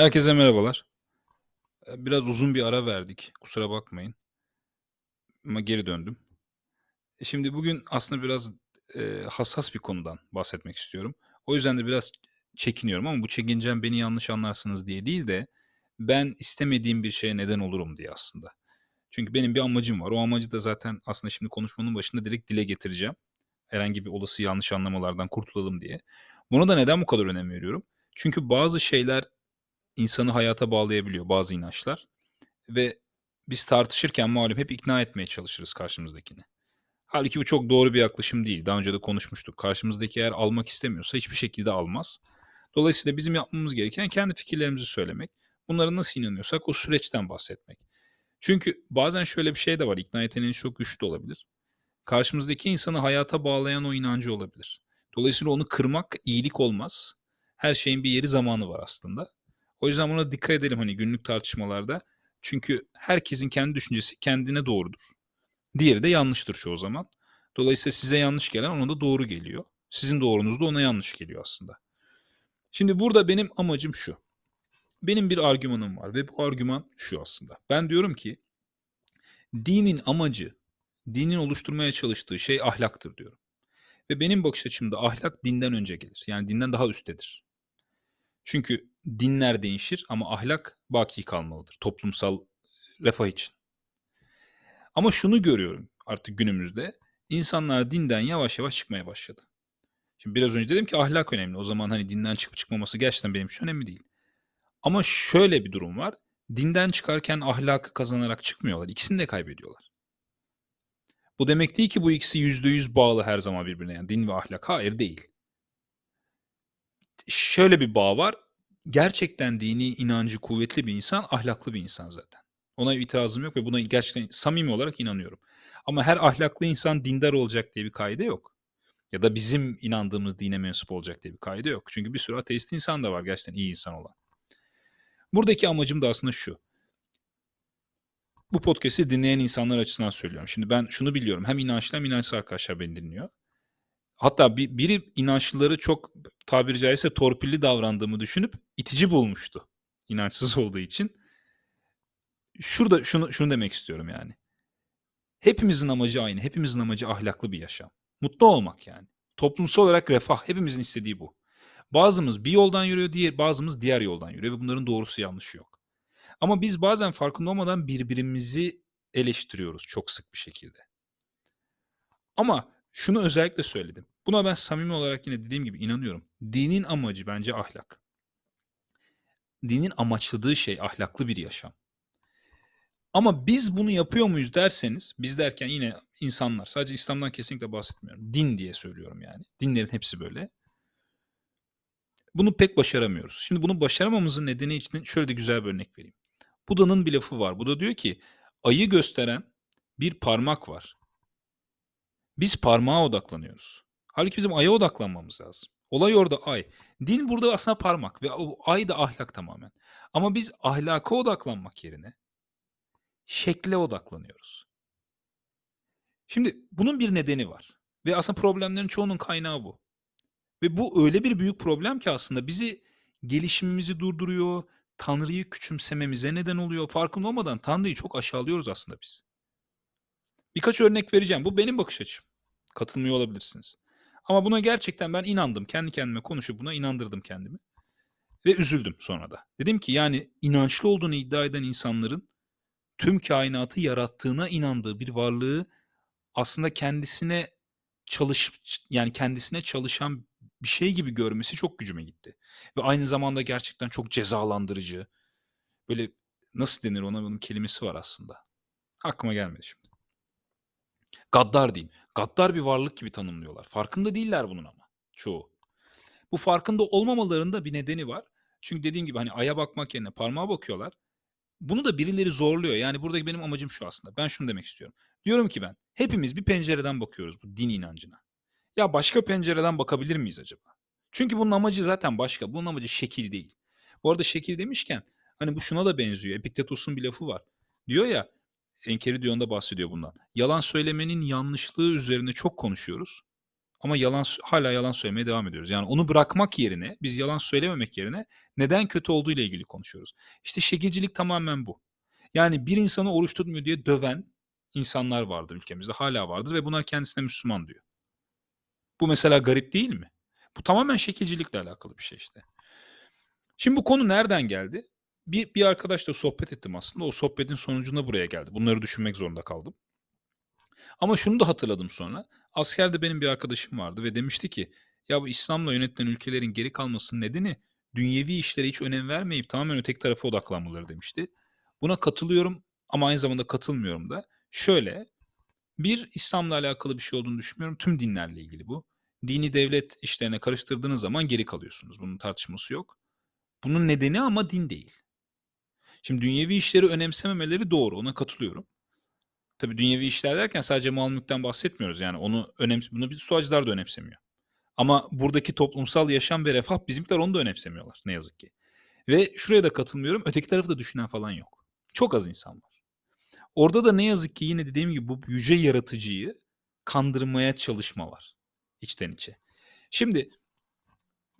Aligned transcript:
Herkese 0.00 0.32
merhabalar. 0.32 0.84
Eee, 1.88 1.94
biraz 1.98 2.28
uzun 2.28 2.54
bir 2.54 2.62
ara 2.62 2.86
verdik. 2.86 3.32
Kusura 3.40 3.70
bakmayın. 3.70 4.14
Ama 5.46 5.60
geri 5.60 5.86
döndüm. 5.86 6.16
E, 7.20 7.24
şimdi 7.24 7.52
bugün 7.54 7.82
aslında 7.90 8.22
biraz, 8.22 8.52
eee, 8.94 9.24
hassas 9.30 9.74
bir 9.74 9.78
konudan 9.78 10.18
bahsetmek 10.32 10.76
istiyorum. 10.76 11.14
O 11.46 11.54
yüzden 11.54 11.78
de 11.78 11.86
biraz 11.86 12.12
çekiniyorum 12.56 13.06
ama 13.06 13.22
bu 13.22 13.28
çekincem 13.28 13.82
beni 13.82 13.98
yanlış 13.98 14.30
anlarsınız 14.30 14.86
diye 14.86 15.06
değil 15.06 15.26
de 15.26 15.46
ben 15.98 16.34
istemediğim 16.38 17.02
bir 17.02 17.10
şeye 17.10 17.36
neden 17.36 17.58
olurum 17.58 17.96
diye 17.96 18.10
aslında. 18.10 18.52
Çünkü 19.10 19.34
benim 19.34 19.54
bir 19.54 19.60
amacım 19.60 20.00
var. 20.00 20.10
O 20.10 20.18
amacı 20.18 20.52
da 20.52 20.60
zaten 20.60 21.00
aslında 21.06 21.30
şimdi 21.30 21.48
konuşmanın 21.48 21.94
başında 21.94 22.24
direkt 22.24 22.50
dile 22.50 22.64
getireceğim. 22.64 23.14
Herhangi 23.68 24.04
bir 24.04 24.10
olası 24.10 24.42
yanlış 24.42 24.72
anlamalardan 24.72 25.28
kurtulalım 25.28 25.80
diye. 25.80 26.00
Buna 26.50 26.68
da 26.68 26.76
neden 26.76 27.00
bu 27.02 27.06
kadar 27.06 27.26
önem 27.26 27.50
veriyorum? 27.50 27.82
Çünkü 28.14 28.48
bazı 28.48 28.80
şeyler 28.80 29.24
insanı 30.00 30.30
hayata 30.30 30.70
bağlayabiliyor, 30.70 31.28
bazı 31.28 31.54
inançlar 31.54 32.08
ve 32.68 32.98
biz 33.48 33.64
tartışırken 33.64 34.30
malum 34.30 34.58
hep 34.58 34.70
ikna 34.70 35.02
etmeye 35.02 35.26
çalışırız 35.26 35.72
karşımızdakini. 35.72 36.40
Hâlbuki 37.06 37.40
bu 37.40 37.44
çok 37.44 37.70
doğru 37.70 37.94
bir 37.94 38.00
yaklaşım 38.00 38.46
değil. 38.46 38.66
Daha 38.66 38.78
önce 38.78 38.92
de 38.92 39.00
konuşmuştuk. 39.00 39.56
Karşımızdaki 39.56 40.20
eğer 40.20 40.32
almak 40.32 40.68
istemiyorsa 40.68 41.18
hiçbir 41.18 41.36
şekilde 41.36 41.70
almaz. 41.70 42.20
Dolayısıyla 42.74 43.16
bizim 43.16 43.34
yapmamız 43.34 43.74
gereken 43.74 44.08
kendi 44.08 44.34
fikirlerimizi 44.34 44.86
söylemek. 44.86 45.30
Bunlara 45.68 45.96
nasıl 45.96 46.20
inanıyorsak 46.20 46.68
o 46.68 46.72
süreçten 46.72 47.28
bahsetmek. 47.28 47.78
Çünkü 48.40 48.84
bazen 48.90 49.24
şöyle 49.24 49.54
bir 49.54 49.58
şey 49.58 49.78
de 49.78 49.86
var. 49.86 49.98
İkna 49.98 50.22
yeteneğiniz 50.22 50.56
çok 50.56 50.76
güçlü 50.76 51.06
olabilir. 51.06 51.46
Karşımızdaki 52.04 52.70
insanı 52.70 52.98
hayata 52.98 53.44
bağlayan 53.44 53.84
o 53.84 53.94
inancı 53.94 54.34
olabilir. 54.34 54.82
Dolayısıyla 55.16 55.52
onu 55.52 55.64
kırmak 55.66 56.16
iyilik 56.24 56.60
olmaz. 56.60 57.14
Her 57.56 57.74
şeyin 57.74 58.04
bir 58.04 58.10
yeri 58.10 58.28
zamanı 58.28 58.68
var 58.68 58.80
aslında. 58.82 59.30
O 59.80 59.88
yüzden 59.88 60.10
buna 60.10 60.32
dikkat 60.32 60.50
edelim 60.50 60.78
hani 60.78 60.96
günlük 60.96 61.24
tartışmalarda. 61.24 62.00
Çünkü 62.42 62.88
herkesin 62.92 63.48
kendi 63.48 63.74
düşüncesi 63.74 64.20
kendine 64.20 64.66
doğrudur. 64.66 65.10
Diğeri 65.78 66.02
de 66.02 66.08
yanlıştır 66.08 66.54
çoğu 66.54 66.76
zaman. 66.76 67.06
Dolayısıyla 67.56 67.92
size 67.92 68.18
yanlış 68.18 68.48
gelen 68.48 68.70
ona 68.70 68.88
da 68.88 69.00
doğru 69.00 69.26
geliyor. 69.26 69.64
Sizin 69.90 70.20
doğrunuz 70.20 70.60
da 70.60 70.64
ona 70.64 70.80
yanlış 70.80 71.16
geliyor 71.16 71.42
aslında. 71.42 71.78
Şimdi 72.70 72.98
burada 72.98 73.28
benim 73.28 73.48
amacım 73.56 73.94
şu. 73.94 74.16
Benim 75.02 75.30
bir 75.30 75.38
argümanım 75.38 75.96
var 75.96 76.14
ve 76.14 76.28
bu 76.28 76.44
argüman 76.44 76.90
şu 76.96 77.20
aslında. 77.20 77.58
Ben 77.70 77.88
diyorum 77.88 78.14
ki 78.14 78.40
dinin 79.54 80.00
amacı, 80.06 80.54
dinin 81.14 81.36
oluşturmaya 81.36 81.92
çalıştığı 81.92 82.38
şey 82.38 82.60
ahlaktır 82.62 83.16
diyorum. 83.16 83.38
Ve 84.10 84.20
benim 84.20 84.44
bakış 84.44 84.66
açımda 84.66 84.98
ahlak 84.98 85.44
dinden 85.44 85.72
önce 85.72 85.96
gelir. 85.96 86.24
Yani 86.26 86.48
dinden 86.48 86.72
daha 86.72 86.88
üsttedir. 86.88 87.44
Çünkü 88.44 88.89
dinler 89.06 89.62
değişir 89.62 90.04
ama 90.08 90.34
ahlak 90.34 90.78
baki 90.90 91.24
kalmalıdır 91.24 91.76
toplumsal 91.80 92.38
refah 93.00 93.26
için. 93.26 93.54
Ama 94.94 95.10
şunu 95.10 95.42
görüyorum 95.42 95.88
artık 96.06 96.38
günümüzde. 96.38 96.98
insanlar 97.28 97.90
dinden 97.90 98.20
yavaş 98.20 98.58
yavaş 98.58 98.76
çıkmaya 98.76 99.06
başladı. 99.06 99.48
Şimdi 100.18 100.34
biraz 100.34 100.56
önce 100.56 100.68
dedim 100.68 100.86
ki 100.86 100.96
ahlak 100.96 101.32
önemli. 101.32 101.56
O 101.56 101.64
zaman 101.64 101.90
hani 101.90 102.08
dinden 102.08 102.34
çıkıp 102.34 102.56
çıkmaması 102.56 102.98
gerçekten 102.98 103.34
benim 103.34 103.46
için 103.46 103.64
önemli 103.64 103.86
değil. 103.86 104.02
Ama 104.82 105.02
şöyle 105.02 105.64
bir 105.64 105.72
durum 105.72 105.98
var. 105.98 106.14
Dinden 106.56 106.90
çıkarken 106.90 107.40
ahlakı 107.40 107.94
kazanarak 107.94 108.42
çıkmıyorlar. 108.42 108.88
İkisini 108.88 109.18
de 109.18 109.26
kaybediyorlar. 109.26 109.90
Bu 111.38 111.48
demek 111.48 111.78
değil 111.78 111.88
ki 111.88 112.02
bu 112.02 112.12
ikisi 112.12 112.38
%100 112.38 112.94
bağlı 112.94 113.22
her 113.22 113.38
zaman 113.38 113.66
birbirine. 113.66 113.94
Yani 113.94 114.08
din 114.08 114.28
ve 114.28 114.32
ahlak. 114.32 114.68
Hayır 114.68 114.98
değil. 114.98 115.20
Şöyle 117.28 117.80
bir 117.80 117.94
bağ 117.94 118.16
var. 118.16 118.34
Gerçekten 118.90 119.60
dini 119.60 119.88
inancı 119.88 120.38
kuvvetli 120.38 120.86
bir 120.86 120.94
insan 120.94 121.26
ahlaklı 121.30 121.74
bir 121.74 121.82
insan 121.82 122.08
zaten. 122.08 122.40
Ona 122.76 122.94
itirazım 122.94 123.44
yok 123.44 123.56
ve 123.56 123.64
buna 123.64 123.80
gerçekten 123.80 124.28
samimi 124.30 124.70
olarak 124.70 125.00
inanıyorum. 125.00 125.38
Ama 125.86 126.04
her 126.04 126.16
ahlaklı 126.16 126.66
insan 126.66 127.04
dindar 127.04 127.32
olacak 127.32 127.74
diye 127.74 127.84
bir 127.84 127.92
kaide 127.92 128.24
yok. 128.24 128.54
Ya 129.12 129.22
da 129.22 129.34
bizim 129.34 129.78
inandığımız 129.80 130.38
dine 130.38 130.58
mensup 130.58 130.92
olacak 130.92 131.22
diye 131.22 131.34
bir 131.34 131.38
kaide 131.38 131.68
yok. 131.70 131.88
Çünkü 131.92 132.14
bir 132.14 132.18
sürü 132.18 132.36
ateist 132.36 132.72
insan 132.72 133.02
da 133.02 133.12
var 133.12 133.22
gerçekten 133.22 133.54
iyi 133.54 133.70
insan 133.70 133.94
olan. 133.94 134.14
Buradaki 135.32 135.68
amacım 135.68 136.02
da 136.02 136.08
aslında 136.08 136.32
şu. 136.32 136.58
Bu 138.52 138.60
podcast'i 138.60 139.10
dinleyen 139.10 139.38
insanlar 139.38 139.78
açısından 139.78 140.10
söylüyorum. 140.10 140.48
Şimdi 140.48 140.70
ben 140.70 140.86
şunu 140.90 141.14
biliyorum. 141.14 141.44
Hem 141.44 141.58
inançlı 141.58 141.98
hem 141.98 142.04
inançsız 142.04 142.34
arkadaşlar 142.34 142.80
beni 142.80 142.96
dinliyor. 142.96 143.28
Hatta 144.16 144.56
bir, 144.56 144.78
biri 144.78 145.12
inançlıları 145.16 145.78
çok 145.78 146.10
tabiri 146.50 146.78
caizse 146.78 147.14
torpilli 147.14 147.62
davrandığımı 147.62 148.20
düşünüp 148.20 148.54
itici 148.76 149.10
bulmuştu. 149.10 149.68
İnançsız 150.08 150.58
olduğu 150.58 150.78
için. 150.78 151.16
Şurada 152.60 153.04
şunu 153.04 153.32
şunu 153.32 153.50
demek 153.50 153.72
istiyorum 153.72 154.08
yani. 154.08 154.34
Hepimizin 155.40 155.88
amacı 155.88 156.22
aynı. 156.22 156.40
Hepimizin 156.40 156.80
amacı 156.80 157.08
ahlaklı 157.08 157.52
bir 157.52 157.58
yaşam. 157.58 157.90
Mutlu 158.20 158.46
olmak 158.46 158.86
yani. 158.86 159.08
Toplumsal 159.36 159.82
olarak 159.82 160.10
refah. 160.10 160.48
Hepimizin 160.48 160.80
istediği 160.80 161.20
bu. 161.20 161.36
Bazımız 161.90 162.44
bir 162.44 162.50
yoldan 162.50 162.84
yürüyor, 162.84 163.12
diğer 163.12 163.38
bazımız 163.38 163.80
diğer 163.80 164.00
yoldan 164.00 164.30
yürüyor 164.30 164.54
ve 164.54 164.60
bunların 164.60 164.86
doğrusu 164.86 165.20
yanlışı 165.20 165.58
yok. 165.58 165.80
Ama 166.40 166.60
biz 166.60 166.82
bazen 166.82 167.12
farkında 167.12 167.50
olmadan 167.50 167.88
birbirimizi 167.88 168.82
eleştiriyoruz 169.14 169.82
çok 169.82 170.10
sık 170.10 170.34
bir 170.34 170.38
şekilde. 170.38 170.78
Ama 172.36 172.72
şunu 172.92 173.22
özellikle 173.22 173.62
söyledim. 173.62 174.06
Buna 174.26 174.44
ben 174.44 174.54
samimi 174.54 174.92
olarak 174.92 175.26
yine 175.26 175.44
dediğim 175.44 175.64
gibi 175.64 175.84
inanıyorum. 175.84 176.24
Dinin 176.42 176.82
amacı 176.82 177.26
bence 177.26 177.54
ahlak. 177.54 178.00
Dinin 179.68 179.92
amaçladığı 179.96 180.56
şey 180.56 180.78
ahlaklı 180.80 181.28
bir 181.28 181.36
yaşam. 181.36 181.72
Ama 183.12 183.46
biz 183.46 183.76
bunu 183.76 183.90
yapıyor 183.90 184.26
muyuz 184.26 184.54
derseniz, 184.54 185.12
biz 185.18 185.38
derken 185.38 185.68
yine 185.68 185.94
insanlar, 186.20 186.66
sadece 186.66 186.94
İslam'dan 186.94 187.32
kesinlikle 187.32 187.72
bahsetmiyorum. 187.72 188.34
Din 188.34 188.58
diye 188.58 188.74
söylüyorum 188.74 189.22
yani. 189.22 189.44
Dinlerin 189.60 189.92
hepsi 189.92 190.20
böyle. 190.20 190.50
Bunu 192.34 192.56
pek 192.56 192.76
başaramıyoruz. 192.76 193.44
Şimdi 193.48 193.62
bunu 193.62 193.80
başaramamızın 193.80 194.46
nedeni 194.46 194.74
için 194.74 195.02
şöyle 195.02 195.28
de 195.28 195.32
güzel 195.32 195.64
bir 195.64 195.68
örnek 195.68 195.98
vereyim. 195.98 196.14
Buda'nın 196.68 197.06
bir 197.06 197.12
lafı 197.12 197.40
var. 197.40 197.58
Buda 197.58 197.80
diyor 197.80 197.94
ki 197.94 198.20
ayı 198.64 198.88
gösteren 198.90 199.44
bir 200.00 200.14
parmak 200.14 200.68
var. 200.68 200.96
Biz 202.38 202.60
parmağa 202.60 203.04
odaklanıyoruz. 203.04 203.84
Halbuki 204.20 204.36
bizim 204.36 204.54
aya 204.54 204.70
odaklanmamız 204.70 205.40
lazım. 205.40 205.68
Olay 205.90 206.16
orada 206.16 206.36
ay. 206.36 206.66
Din 207.06 207.28
burada 207.28 207.52
aslında 207.52 207.78
parmak 207.78 208.22
ve 208.22 208.32
o 208.32 208.58
ay 208.70 208.88
da 208.88 209.02
ahlak 209.02 209.34
tamamen. 209.34 209.72
Ama 210.12 210.34
biz 210.34 210.52
ahlaka 210.62 211.14
odaklanmak 211.14 211.84
yerine 211.84 212.12
şekle 213.26 213.76
odaklanıyoruz. 213.76 214.66
Şimdi 216.26 216.56
bunun 216.72 217.00
bir 217.00 217.14
nedeni 217.14 217.48
var 217.48 217.78
ve 218.06 218.16
aslında 218.16 218.40
problemlerin 218.40 218.88
çoğunun 218.88 219.16
kaynağı 219.16 219.64
bu. 219.64 219.80
Ve 220.62 220.76
bu 220.76 221.04
öyle 221.04 221.24
bir 221.24 221.38
büyük 221.38 221.60
problem 221.60 221.98
ki 221.98 222.10
aslında 222.10 222.46
bizi 222.46 222.82
gelişimimizi 223.26 224.00
durduruyor, 224.00 224.62
Tanrı'yı 224.98 225.50
küçümsememize 225.50 226.34
neden 226.34 226.56
oluyor. 226.56 226.88
Farkında 226.88 227.28
olmadan 227.28 227.58
Tanrı'yı 227.58 227.94
çok 227.94 228.18
aşağılıyoruz 228.18 228.68
aslında 228.68 229.00
biz. 229.00 229.22
Birkaç 230.56 230.80
örnek 230.80 231.14
vereceğim. 231.14 231.44
Bu 231.44 231.56
benim 231.56 231.78
bakış 231.78 232.00
açım. 232.00 232.26
Katılmıyor 232.74 233.16
olabilirsiniz. 233.16 233.76
Ama 234.30 234.44
buna 234.44 234.60
gerçekten 234.60 235.12
ben 235.12 235.24
inandım. 235.24 235.64
Kendi 235.64 235.90
kendime 235.90 236.22
konuşup 236.22 236.60
buna 236.60 236.74
inandırdım 236.74 237.20
kendimi. 237.20 237.58
Ve 238.46 238.54
üzüldüm 238.54 238.96
sonra 238.98 239.30
da. 239.30 239.46
Dedim 239.60 239.78
ki 239.78 239.92
yani 239.92 240.30
inançlı 240.42 240.88
olduğunu 240.88 241.14
iddia 241.14 241.44
eden 241.44 241.62
insanların 241.62 242.28
tüm 242.98 243.18
kainatı 243.18 243.80
yarattığına 243.80 244.48
inandığı 244.48 245.00
bir 245.00 245.08
varlığı 245.08 245.66
aslında 246.34 246.74
kendisine 246.74 247.50
çalış 248.06 248.60
yani 248.90 249.12
kendisine 249.12 249.62
çalışan 249.62 250.26
bir 250.62 250.68
şey 250.68 250.94
gibi 250.94 251.10
görmesi 251.10 251.56
çok 251.56 251.78
gücüme 251.78 252.02
gitti. 252.02 252.36
Ve 252.76 252.82
aynı 252.82 253.06
zamanda 253.06 253.42
gerçekten 253.42 253.88
çok 253.88 254.10
cezalandırıcı. 254.10 255.06
Böyle 255.88 256.12
nasıl 256.54 256.88
denir 256.88 257.02
ona 257.02 257.22
bunun 257.22 257.38
kelimesi 257.38 257.84
var 257.84 257.94
aslında. 257.94 258.36
Aklıma 259.04 259.34
gelmedi 259.34 259.62
şimdi. 259.62 259.79
Gaddar 261.32 261.74
diyeyim. 261.74 261.90
Gaddar 262.14 262.54
bir 262.54 262.60
varlık 262.60 262.96
gibi 262.96 263.10
tanımlıyorlar. 263.10 263.64
Farkında 263.64 264.14
değiller 264.14 264.48
bunun 264.48 264.64
ama 264.64 264.88
çoğu. 265.12 265.50
Bu 266.32 266.36
farkında 266.36 266.82
olmamalarında 266.82 267.64
bir 267.64 267.72
nedeni 267.72 268.08
var. 268.08 268.24
Çünkü 268.60 268.82
dediğim 268.82 269.06
gibi 269.06 269.18
hani 269.18 269.32
aya 269.32 269.56
bakmak 269.56 269.94
yerine 269.94 270.10
parmağa 270.10 270.48
bakıyorlar. 270.48 270.92
Bunu 271.60 271.84
da 271.84 271.98
birileri 271.98 272.32
zorluyor. 272.32 272.74
Yani 272.74 273.02
buradaki 273.02 273.26
benim 273.26 273.42
amacım 273.42 273.70
şu 273.70 273.86
aslında. 273.86 274.16
Ben 274.16 274.26
şunu 274.26 274.48
demek 274.48 274.64
istiyorum. 274.64 274.96
Diyorum 275.24 275.48
ki 275.48 275.62
ben 275.62 275.76
hepimiz 275.94 276.36
bir 276.36 276.44
pencereden 276.44 277.00
bakıyoruz 277.00 277.42
bu 277.42 277.56
din 277.56 277.68
inancına. 277.68 278.22
Ya 278.76 278.92
başka 278.92 279.24
pencereden 279.24 279.78
bakabilir 279.78 280.16
miyiz 280.16 280.38
acaba? 280.38 280.62
Çünkü 281.12 281.38
bunun 281.38 281.50
amacı 281.50 281.84
zaten 281.84 282.18
başka. 282.18 282.52
Bunun 282.52 282.66
amacı 282.66 282.88
şekil 282.88 283.32
değil. 283.32 283.56
Bu 284.04 284.10
arada 284.10 284.22
şekil 284.22 284.58
demişken 284.58 285.02
hani 285.38 285.56
bu 285.56 285.60
şuna 285.60 285.86
da 285.86 285.98
benziyor. 285.98 286.38
Epiktetos'un 286.38 286.96
bir 286.96 287.02
lafı 287.02 287.26
var. 287.26 287.42
Diyor 287.88 288.06
ya 288.06 288.28
Enkeridion'da 288.86 289.50
bahsediyor 289.50 289.90
bundan. 289.90 290.12
Yalan 290.34 290.60
söylemenin 290.60 291.22
yanlışlığı 291.22 291.90
üzerine 291.90 292.32
çok 292.32 292.56
konuşuyoruz. 292.56 293.20
Ama 293.80 293.96
yalan 293.96 294.24
hala 294.42 294.72
yalan 294.72 294.92
söylemeye 294.92 295.26
devam 295.26 295.48
ediyoruz. 295.48 295.70
Yani 295.70 295.86
onu 295.86 296.08
bırakmak 296.08 296.58
yerine, 296.58 296.96
biz 297.02 297.16
yalan 297.16 297.38
söylememek 297.38 297.98
yerine 297.98 298.24
neden 298.56 298.88
kötü 298.88 299.12
olduğu 299.12 299.32
ile 299.32 299.44
ilgili 299.44 299.64
konuşuyoruz. 299.64 300.12
İşte 300.44 300.60
şekilcilik 300.60 301.14
tamamen 301.14 301.66
bu. 301.66 301.80
Yani 302.34 302.66
bir 302.66 302.76
insanı 302.76 303.14
oruç 303.14 303.34
tutmuyor 303.34 303.64
diye 303.64 303.86
döven 303.86 304.24
insanlar 304.74 305.22
vardır 305.22 305.56
ülkemizde. 305.56 305.92
Hala 305.92 306.28
vardır 306.28 306.54
ve 306.54 306.64
bunlar 306.64 306.84
kendisine 306.84 307.24
Müslüman 307.24 307.68
diyor. 307.68 307.80
Bu 309.00 309.08
mesela 309.08 309.38
garip 309.38 309.72
değil 309.72 309.90
mi? 309.90 310.10
Bu 310.56 310.62
tamamen 310.62 310.96
şekilcilikle 310.96 311.60
alakalı 311.60 311.98
bir 311.98 312.02
şey 312.02 312.18
işte. 312.18 312.42
Şimdi 313.56 313.76
bu 313.76 313.84
konu 313.84 314.08
nereden 314.08 314.42
geldi? 314.42 314.88
Bir, 315.30 315.54
bir 315.54 315.64
arkadaşla 315.64 316.14
sohbet 316.14 316.52
ettim 316.52 316.76
aslında. 316.76 317.04
O 317.04 317.10
sohbetin 317.10 317.54
sonucunda 317.54 318.06
buraya 318.06 318.26
geldi. 318.26 318.50
Bunları 318.52 318.82
düşünmek 318.82 319.16
zorunda 319.16 319.42
kaldım. 319.42 319.74
Ama 321.00 321.16
şunu 321.16 321.40
da 321.40 321.48
hatırladım 321.48 321.90
sonra. 321.90 322.24
Askerde 322.52 323.02
benim 323.02 323.20
bir 323.20 323.26
arkadaşım 323.26 323.78
vardı 323.78 324.04
ve 324.04 324.14
demişti 324.14 324.50
ki 324.50 324.72
ya 325.08 325.22
bu 325.22 325.28
İslam'la 325.28 325.74
yönetilen 325.74 326.06
ülkelerin 326.06 326.52
geri 326.52 326.72
kalmasının 326.72 327.20
nedeni 327.20 327.56
dünyevi 327.94 328.32
işlere 328.34 328.68
hiç 328.68 328.82
önem 328.82 329.08
vermeyip 329.08 329.48
tamamen 329.48 329.78
öteki 329.78 329.98
tarafa 329.98 330.28
odaklanmaları 330.28 330.88
demişti. 330.88 331.26
Buna 331.82 331.96
katılıyorum 331.96 332.62
ama 332.88 333.08
aynı 333.08 333.18
zamanda 333.18 333.46
katılmıyorum 333.46 334.10
da. 334.10 334.24
Şöyle, 334.50 335.06
bir 335.78 336.10
İslam'la 336.14 336.54
alakalı 336.54 336.98
bir 336.98 337.02
şey 337.02 337.18
olduğunu 337.18 337.38
düşünmüyorum. 337.38 337.76
Tüm 337.78 337.98
dinlerle 337.98 338.40
ilgili 338.40 338.68
bu. 338.68 338.84
Dini 339.26 339.52
devlet 339.52 339.96
işlerine 340.02 340.38
karıştırdığınız 340.38 341.00
zaman 341.00 341.28
geri 341.28 341.44
kalıyorsunuz. 341.44 342.00
Bunun 342.00 342.18
tartışması 342.18 342.72
yok. 342.72 342.98
Bunun 343.64 343.88
nedeni 343.88 344.20
ama 344.20 344.50
din 344.50 344.70
değil. 344.70 344.92
Şimdi 346.02 346.22
dünyevi 346.22 346.54
işleri 346.56 346.86
önemsememeleri 346.86 347.70
doğru. 347.70 347.98
Ona 347.98 348.14
katılıyorum. 348.14 348.66
Tabii 349.58 349.78
dünyevi 349.78 350.06
işler 350.06 350.36
derken 350.36 350.60
sadece 350.60 350.90
mal 350.90 351.10
mülkten 351.10 351.42
bahsetmiyoruz. 351.42 352.00
Yani 352.00 352.18
onu 352.18 352.52
önem 352.58 352.80
bunu 352.92 353.10
bir 353.10 353.18
suacılar 353.18 353.66
da 353.66 353.70
önemsemiyor. 353.70 354.20
Ama 354.76 355.08
buradaki 355.12 355.52
toplumsal 355.52 356.10
yaşam 356.10 356.44
ve 356.44 356.54
refah 356.54 356.78
bizimkiler 356.88 357.18
onu 357.18 357.34
da 357.34 357.38
önemsemiyorlar 357.38 358.00
ne 358.06 358.12
yazık 358.12 358.38
ki. 358.38 358.50
Ve 359.08 359.32
şuraya 359.36 359.64
da 359.64 359.72
katılmıyorum. 359.72 360.22
Öteki 360.26 360.48
tarafı 360.48 360.68
da 360.68 360.78
düşünen 360.78 361.06
falan 361.06 361.30
yok. 361.30 361.64
Çok 361.92 362.14
az 362.14 362.28
insan 362.28 362.54
var. 362.54 362.82
Orada 363.54 363.84
da 363.84 363.92
ne 363.92 364.04
yazık 364.04 364.36
ki 364.36 364.44
yine 364.44 364.66
dediğim 364.66 364.92
gibi 364.92 365.08
bu 365.08 365.20
yüce 365.28 365.54
yaratıcıyı 365.54 366.40
kandırmaya 366.84 367.54
çalışma 367.54 368.10
var 368.10 368.34
içten 368.80 369.12
içe. 369.12 369.36
Şimdi 369.90 370.30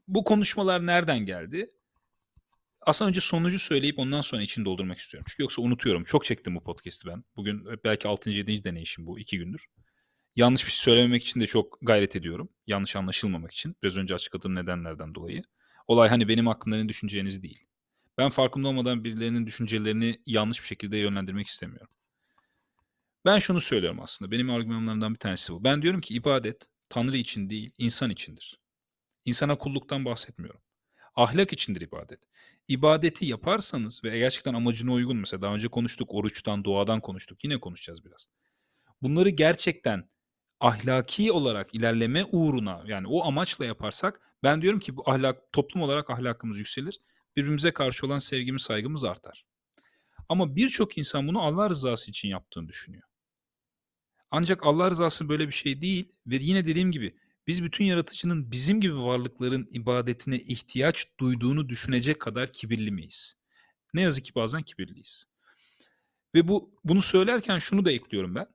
bu 0.09 0.25
konuşmalar 0.25 0.87
nereden 0.87 1.19
geldi? 1.19 1.71
Aslında 2.83 3.09
önce 3.09 3.21
sonucu 3.21 3.59
söyleyip 3.59 3.99
ondan 3.99 4.21
sonra 4.21 4.43
içini 4.43 4.65
doldurmak 4.65 4.99
istiyorum. 4.99 5.27
Çünkü 5.31 5.43
yoksa 5.43 5.63
unutuyorum. 5.63 6.05
Çok 6.05 6.25
çektim 6.25 6.55
bu 6.55 6.63
podcast'i 6.63 7.09
ben. 7.09 7.25
Bugün 7.37 7.65
belki 7.85 8.09
6. 8.09 8.31
7. 8.31 8.65
deneyişim 8.65 9.07
bu 9.07 9.19
2 9.19 9.39
gündür. 9.39 9.67
Yanlış 10.37 10.67
bir 10.67 10.71
şey 10.71 10.81
söylememek 10.81 11.23
için 11.23 11.41
de 11.41 11.47
çok 11.47 11.79
gayret 11.83 12.17
ediyorum. 12.17 12.49
Yanlış 12.67 12.97
anlaşılmamak 12.97 13.53
için. 13.53 13.77
Biraz 13.83 13.97
önce 13.97 14.15
açıkladığım 14.15 14.55
nedenlerden 14.55 15.15
dolayı. 15.15 15.43
Olay 15.89 16.09
hani 16.09 16.29
benim 16.29 16.47
hakkımda 16.47 16.77
ne 16.77 16.89
düşüneceğiniz 16.89 17.43
değil. 17.43 17.59
Ben 18.19 18.31
farkında 18.31 18.69
olmadan 18.69 19.05
birilerinin 19.05 19.47
düşüncelerini 19.47 20.23
yanlış 20.27 20.63
bir 20.63 20.67
şekilde 20.67 20.97
yönlendirmek 20.97 21.47
istemiyorum. 21.47 21.95
Ben 23.25 23.39
şunu 23.39 23.61
söylüyorum 23.61 24.01
aslında. 24.03 24.31
Benim 24.31 24.51
argümanlarımdan 24.51 25.15
bir 25.15 25.19
tanesi 25.19 25.53
bu. 25.53 25.65
Ben 25.65 25.83
diyorum 25.83 26.01
ki 26.01 26.15
ibadet 26.15 26.67
Tanrı 26.89 27.17
için 27.17 27.51
değil, 27.51 27.73
insan 27.79 28.11
içindir. 28.11 28.61
İnsana 29.25 29.59
kulluktan 29.59 30.05
bahsetmiyorum. 30.05 30.61
Ahlak 31.15 31.53
içindir 31.53 31.81
ibadet. 31.81 32.21
İbadeti 32.71 33.27
yaparsanız 33.27 34.05
ve 34.05 34.19
gerçekten 34.19 34.55
amacına 34.55 34.93
uygun 34.93 35.17
mesela 35.17 35.43
daha 35.43 35.55
önce 35.55 35.69
konuştuk 35.69 36.15
oruçtan, 36.15 36.65
duadan 36.65 37.01
konuştuk. 37.01 37.45
Yine 37.45 37.61
konuşacağız 37.61 38.05
biraz. 38.05 38.27
Bunları 39.03 39.29
gerçekten 39.29 40.11
ahlaki 40.61 41.33
olarak 41.33 41.75
ilerleme 41.75 42.25
uğruna 42.25 42.83
yani 42.87 43.07
o 43.07 43.25
amaçla 43.25 43.65
yaparsak 43.65 44.21
ben 44.43 44.63
diyorum 44.63 44.81
ki 44.81 44.97
bu 44.97 45.11
ahlak 45.11 45.53
toplum 45.53 45.83
olarak 45.83 46.11
ahlakımız 46.11 46.59
yükselir. 46.59 47.01
Birbirimize 47.37 47.71
karşı 47.73 48.07
olan 48.07 48.19
sevgimiz, 48.19 48.63
saygımız 48.63 49.05
artar. 49.05 49.45
Ama 50.29 50.57
birçok 50.57 50.99
insan 50.99 51.29
bunu 51.29 51.43
Allah 51.43 51.71
rızası 51.71 52.11
için 52.11 52.29
yaptığını 52.29 52.69
düşünüyor. 52.69 53.03
Ancak 54.31 54.67
Allah 54.67 54.91
rızası 54.91 55.29
böyle 55.29 55.47
bir 55.47 55.53
şey 55.53 55.81
değil 55.81 56.13
ve 56.27 56.37
yine 56.37 56.67
dediğim 56.67 56.93
gibi 56.93 57.17
biz 57.51 57.65
bütün 57.65 57.85
yaratıcının 57.85 58.51
bizim 58.51 58.81
gibi 58.81 58.99
varlıkların 58.99 59.69
ibadetine 59.71 60.37
ihtiyaç 60.37 61.07
duyduğunu 61.21 61.69
düşünecek 61.69 62.21
kadar 62.21 62.53
kibirli 62.53 62.91
miyiz? 62.91 63.37
Ne 63.95 64.03
yazık 64.03 64.25
ki 64.25 64.35
bazen 64.35 64.63
kibirliyiz. 64.63 65.27
Ve 66.35 66.49
bu 66.49 66.81
bunu 66.85 67.03
söylerken 67.03 67.59
şunu 67.59 67.85
da 67.85 67.93
ekliyorum 67.93 68.35
ben. 68.35 68.47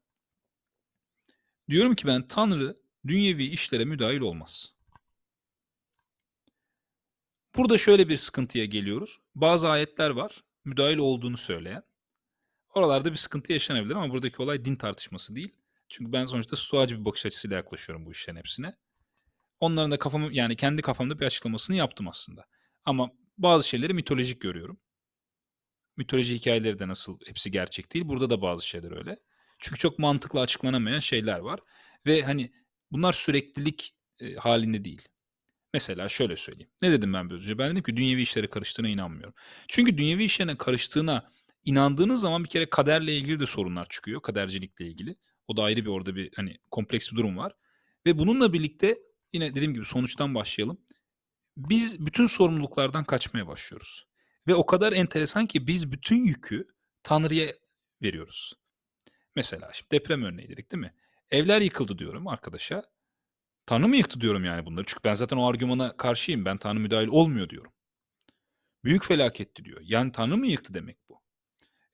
Diyorum 1.70 1.96
ki 1.96 2.08
ben 2.08 2.28
Tanrı 2.28 2.76
dünyevi 3.08 3.46
işlere 3.46 3.86
müdahil 3.86 4.20
olmaz. 4.20 4.76
Burada 7.56 7.78
şöyle 7.78 8.10
bir 8.10 8.18
sıkıntıya 8.18 8.66
geliyoruz. 8.66 9.18
Bazı 9.36 9.70
ayetler 9.70 10.10
var 10.10 10.44
müdahil 10.66 10.98
olduğunu 10.98 11.38
söyleyen. 11.38 11.84
Oralarda 12.74 13.12
bir 13.12 13.18
sıkıntı 13.18 13.54
yaşanabilir 13.54 13.96
ama 13.96 14.10
buradaki 14.14 14.42
olay 14.42 14.66
din 14.66 14.76
tartışması 14.76 15.36
değil. 15.36 15.56
Çünkü 15.90 16.12
ben 16.12 16.26
sonuçta 16.26 16.56
stoacı 16.56 17.00
bir 17.00 17.06
bakış 17.06 17.26
açısıyla 17.26 17.58
yaklaşıyorum 17.58 18.06
bu 18.06 18.12
işlerin 18.12 18.38
hepsine. 18.38 18.76
Onların 19.66 19.92
da 19.92 20.00
kafamı 20.00 20.30
yani 20.34 20.56
kendi 20.56 20.82
kafamda 20.82 21.20
bir 21.20 21.26
açıklamasını 21.26 21.76
yaptım 21.76 22.08
aslında. 22.08 22.46
Ama 22.86 23.12
bazı 23.38 23.68
şeyleri 23.68 23.94
mitolojik 23.94 24.42
görüyorum. 24.42 24.80
Mitoloji 25.98 26.36
hikayeleri 26.36 26.80
de 26.80 26.88
nasıl 26.88 27.20
hepsi 27.26 27.52
gerçek 27.52 27.94
değil. 27.94 28.08
Burada 28.08 28.30
da 28.30 28.42
bazı 28.42 28.68
şeyler 28.68 28.98
öyle. 28.98 29.20
Çünkü 29.60 29.80
çok 29.80 30.00
mantıklı 30.00 30.42
açıklanamayan 30.42 31.00
şeyler 31.00 31.40
var. 31.40 31.60
Ve 32.06 32.22
hani 32.24 32.52
bunlar 32.92 33.14
süreklilik 33.14 33.96
e, 34.20 34.36
halinde 34.36 34.86
değil. 34.86 35.08
Mesela 35.74 36.10
şöyle 36.10 36.38
söyleyeyim. 36.38 36.70
Ne 36.82 36.92
dedim 36.92 37.14
ben 37.14 37.30
biraz 37.30 37.42
önce? 37.42 37.58
Ben 37.58 37.72
dedim 37.72 37.84
ki 37.84 37.98
dünyevi 37.98 38.22
işlere 38.22 38.50
karıştığına 38.50 38.88
inanmıyorum. 38.88 39.34
Çünkü 39.68 39.98
dünyevi 39.98 40.24
işlerine 40.24 40.56
karıştığına 40.58 41.30
inandığınız 41.64 42.22
zaman 42.22 42.44
bir 42.44 42.50
kere 42.50 42.70
kaderle 42.70 43.18
ilgili 43.18 43.40
de 43.40 43.46
sorunlar 43.46 43.88
çıkıyor. 43.90 44.22
Kadercilikle 44.22 44.88
ilgili. 44.88 45.16
O 45.48 45.58
da 45.58 45.64
ayrı 45.64 45.86
bir 45.86 45.90
orada 45.90 46.16
bir 46.16 46.32
hani 46.36 46.58
kompleks 46.72 47.12
bir 47.12 47.18
durum 47.18 47.38
var. 47.38 47.54
Ve 48.06 48.18
bununla 48.18 48.54
birlikte 48.54 48.98
yine 49.36 49.56
dediğim 49.56 49.74
gibi 49.74 49.86
sonuçtan 49.86 50.36
başlayalım. 50.36 50.78
Biz 51.58 52.06
bütün 52.06 52.26
sorumluluklardan 52.26 53.04
kaçmaya 53.04 53.48
başlıyoruz. 53.48 54.08
Ve 54.48 54.56
o 54.56 54.66
kadar 54.66 54.94
enteresan 54.94 55.46
ki 55.46 55.68
biz 55.68 55.92
bütün 55.92 56.26
yükü 56.26 56.68
Tanrı'ya 57.04 57.48
veriyoruz. 58.02 58.54
Mesela 59.36 59.74
şimdi 59.74 59.92
deprem 59.92 60.24
örneği 60.24 60.50
dedik 60.50 60.72
değil 60.72 60.82
mi? 60.82 60.94
Evler 61.32 61.62
yıkıldı 61.62 61.98
diyorum 61.98 62.28
arkadaşa. 62.28 62.84
Tanrı 63.66 63.88
mı 63.88 63.98
yıktı 63.98 64.22
diyorum 64.22 64.46
yani 64.46 64.66
bunları. 64.66 64.86
Çünkü 64.88 65.04
ben 65.04 65.14
zaten 65.14 65.38
o 65.38 65.48
argümana 65.50 65.98
karşıyım. 65.98 66.46
Ben 66.46 66.58
Tanrı 66.58 66.80
müdahil 66.80 67.08
olmuyor 67.08 67.50
diyorum. 67.50 67.74
Büyük 68.84 69.06
felaketti 69.06 69.66
diyor. 69.66 69.82
Yani 69.84 70.12
Tanrı 70.12 70.38
mı 70.38 70.48
yıktı 70.48 70.74
demek 70.74 70.98
bu? 71.10 71.22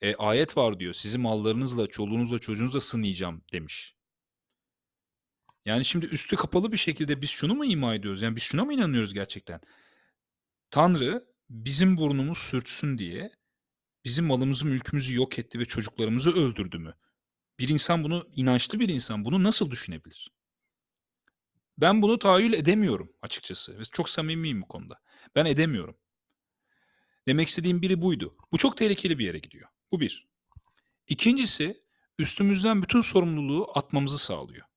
E, 0.01 0.15
ayet 0.15 0.57
var 0.57 0.79
diyor. 0.79 0.93
Sizi 0.93 1.17
mallarınızla, 1.17 1.87
çoluğunuzla, 1.87 2.39
çocuğunuzla 2.39 2.81
sınayacağım 2.81 3.43
demiş. 3.53 3.95
Yani 5.65 5.85
şimdi 5.85 6.05
üstü 6.05 6.35
kapalı 6.35 6.71
bir 6.71 6.77
şekilde 6.77 7.21
biz 7.21 7.29
şunu 7.29 7.55
mu 7.55 7.65
ima 7.65 7.95
ediyoruz? 7.95 8.21
Yani 8.21 8.35
biz 8.35 8.43
şuna 8.43 8.65
mı 8.65 8.73
inanıyoruz 8.73 9.13
gerçekten? 9.13 9.61
Tanrı 10.71 11.25
bizim 11.49 11.97
burnumuz 11.97 12.37
sürtsün 12.37 12.97
diye 12.97 13.31
bizim 14.05 14.25
malımızı, 14.25 14.65
mülkümüzü 14.65 15.15
yok 15.17 15.39
etti 15.39 15.59
ve 15.59 15.65
çocuklarımızı 15.65 16.31
öldürdü 16.31 16.77
mü? 16.77 16.95
Bir 17.59 17.69
insan 17.69 18.03
bunu, 18.03 18.29
inançlı 18.35 18.79
bir 18.79 18.89
insan 18.89 19.25
bunu 19.25 19.43
nasıl 19.43 19.71
düşünebilir? 19.71 20.31
Ben 21.77 22.01
bunu 22.01 22.19
tahayyül 22.19 22.53
edemiyorum 22.53 23.13
açıkçası. 23.21 23.79
Ve 23.79 23.83
çok 23.83 24.09
samimiyim 24.09 24.61
bu 24.61 24.67
konuda. 24.67 25.01
Ben 25.35 25.45
edemiyorum. 25.45 25.97
Demek 27.27 27.47
istediğim 27.47 27.81
biri 27.81 28.01
buydu. 28.01 28.37
Bu 28.51 28.57
çok 28.57 28.77
tehlikeli 28.77 29.19
bir 29.19 29.25
yere 29.25 29.39
gidiyor. 29.39 29.69
Bu 29.91 29.99
bir. 29.99 30.27
İkincisi 31.07 31.83
üstümüzden 32.19 32.83
bütün 32.83 33.01
sorumluluğu 33.01 33.71
atmamızı 33.77 34.19
sağlıyor. 34.19 34.70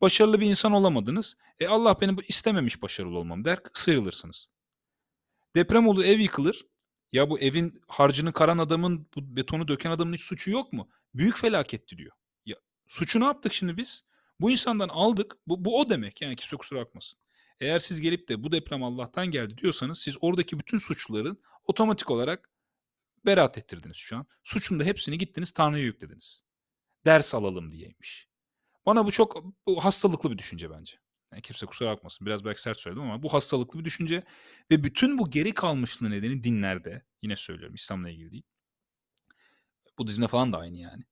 Başarılı 0.00 0.40
bir 0.40 0.46
insan 0.46 0.72
olamadınız. 0.72 1.36
E 1.60 1.66
Allah 1.66 2.00
beni 2.00 2.16
istememiş 2.28 2.82
başarılı 2.82 3.18
olmam 3.18 3.44
der 3.44 3.58
sıyrılırsınız. 3.72 4.50
Deprem 5.56 5.88
olur 5.88 6.04
ev 6.04 6.18
yıkılır. 6.18 6.66
Ya 7.12 7.30
bu 7.30 7.38
evin 7.38 7.80
harcını 7.88 8.32
karan 8.32 8.58
adamın 8.58 9.08
bu 9.16 9.36
betonu 9.36 9.68
döken 9.68 9.90
adamın 9.90 10.12
hiç 10.12 10.20
suçu 10.20 10.50
yok 10.50 10.72
mu? 10.72 10.88
Büyük 11.14 11.38
felaketti 11.38 11.98
diyor. 11.98 12.12
Ya 12.46 12.56
suçu 12.88 13.20
ne 13.20 13.24
yaptık 13.24 13.52
şimdi 13.52 13.76
biz? 13.76 14.04
Bu 14.40 14.50
insandan 14.50 14.88
aldık. 14.88 15.36
Bu, 15.46 15.64
bu 15.64 15.80
o 15.80 15.90
demek 15.90 16.22
yani 16.22 16.36
kimse 16.36 16.56
kusura 16.56 16.80
bakmasın. 16.80 17.20
Eğer 17.60 17.78
siz 17.78 18.00
gelip 18.00 18.28
de 18.28 18.44
bu 18.44 18.52
deprem 18.52 18.82
Allah'tan 18.82 19.26
geldi 19.26 19.58
diyorsanız 19.58 19.98
siz 19.98 20.16
oradaki 20.20 20.58
bütün 20.58 20.78
suçluların 20.78 21.42
otomatik 21.64 22.10
olarak 22.10 22.50
beraat 23.26 23.58
ettirdiniz 23.58 23.96
şu 23.96 24.16
an. 24.16 24.26
Suçun 24.44 24.80
da 24.80 24.84
hepsini 24.84 25.18
gittiniz 25.18 25.50
Tanrı'ya 25.50 25.84
yüklediniz. 25.84 26.44
Ders 27.06 27.34
alalım 27.34 27.72
diyeymiş. 27.72 28.29
Bana 28.90 29.06
bu 29.06 29.12
çok 29.12 29.44
bu 29.66 29.84
hastalıklı 29.84 30.30
bir 30.30 30.38
düşünce 30.38 30.70
bence. 30.70 30.96
Yani 31.32 31.42
kimse 31.42 31.66
kusura 31.66 31.90
bakmasın. 31.90 32.26
Biraz 32.26 32.44
belki 32.44 32.62
sert 32.62 32.80
söyledim 32.80 33.02
ama 33.02 33.22
bu 33.22 33.32
hastalıklı 33.32 33.78
bir 33.78 33.84
düşünce 33.84 34.22
ve 34.70 34.84
bütün 34.84 35.18
bu 35.18 35.30
geri 35.30 35.54
kalmışlığı 35.54 36.10
nedeni 36.10 36.44
dinlerde. 36.44 37.02
Yine 37.22 37.36
söylüyorum 37.36 37.74
İslam'la 37.74 38.10
ilgili 38.10 38.30
değil. 38.32 38.42
Budizm'de 39.98 40.28
falan 40.28 40.52
da 40.52 40.58
aynı 40.58 40.78
yani. 40.78 41.02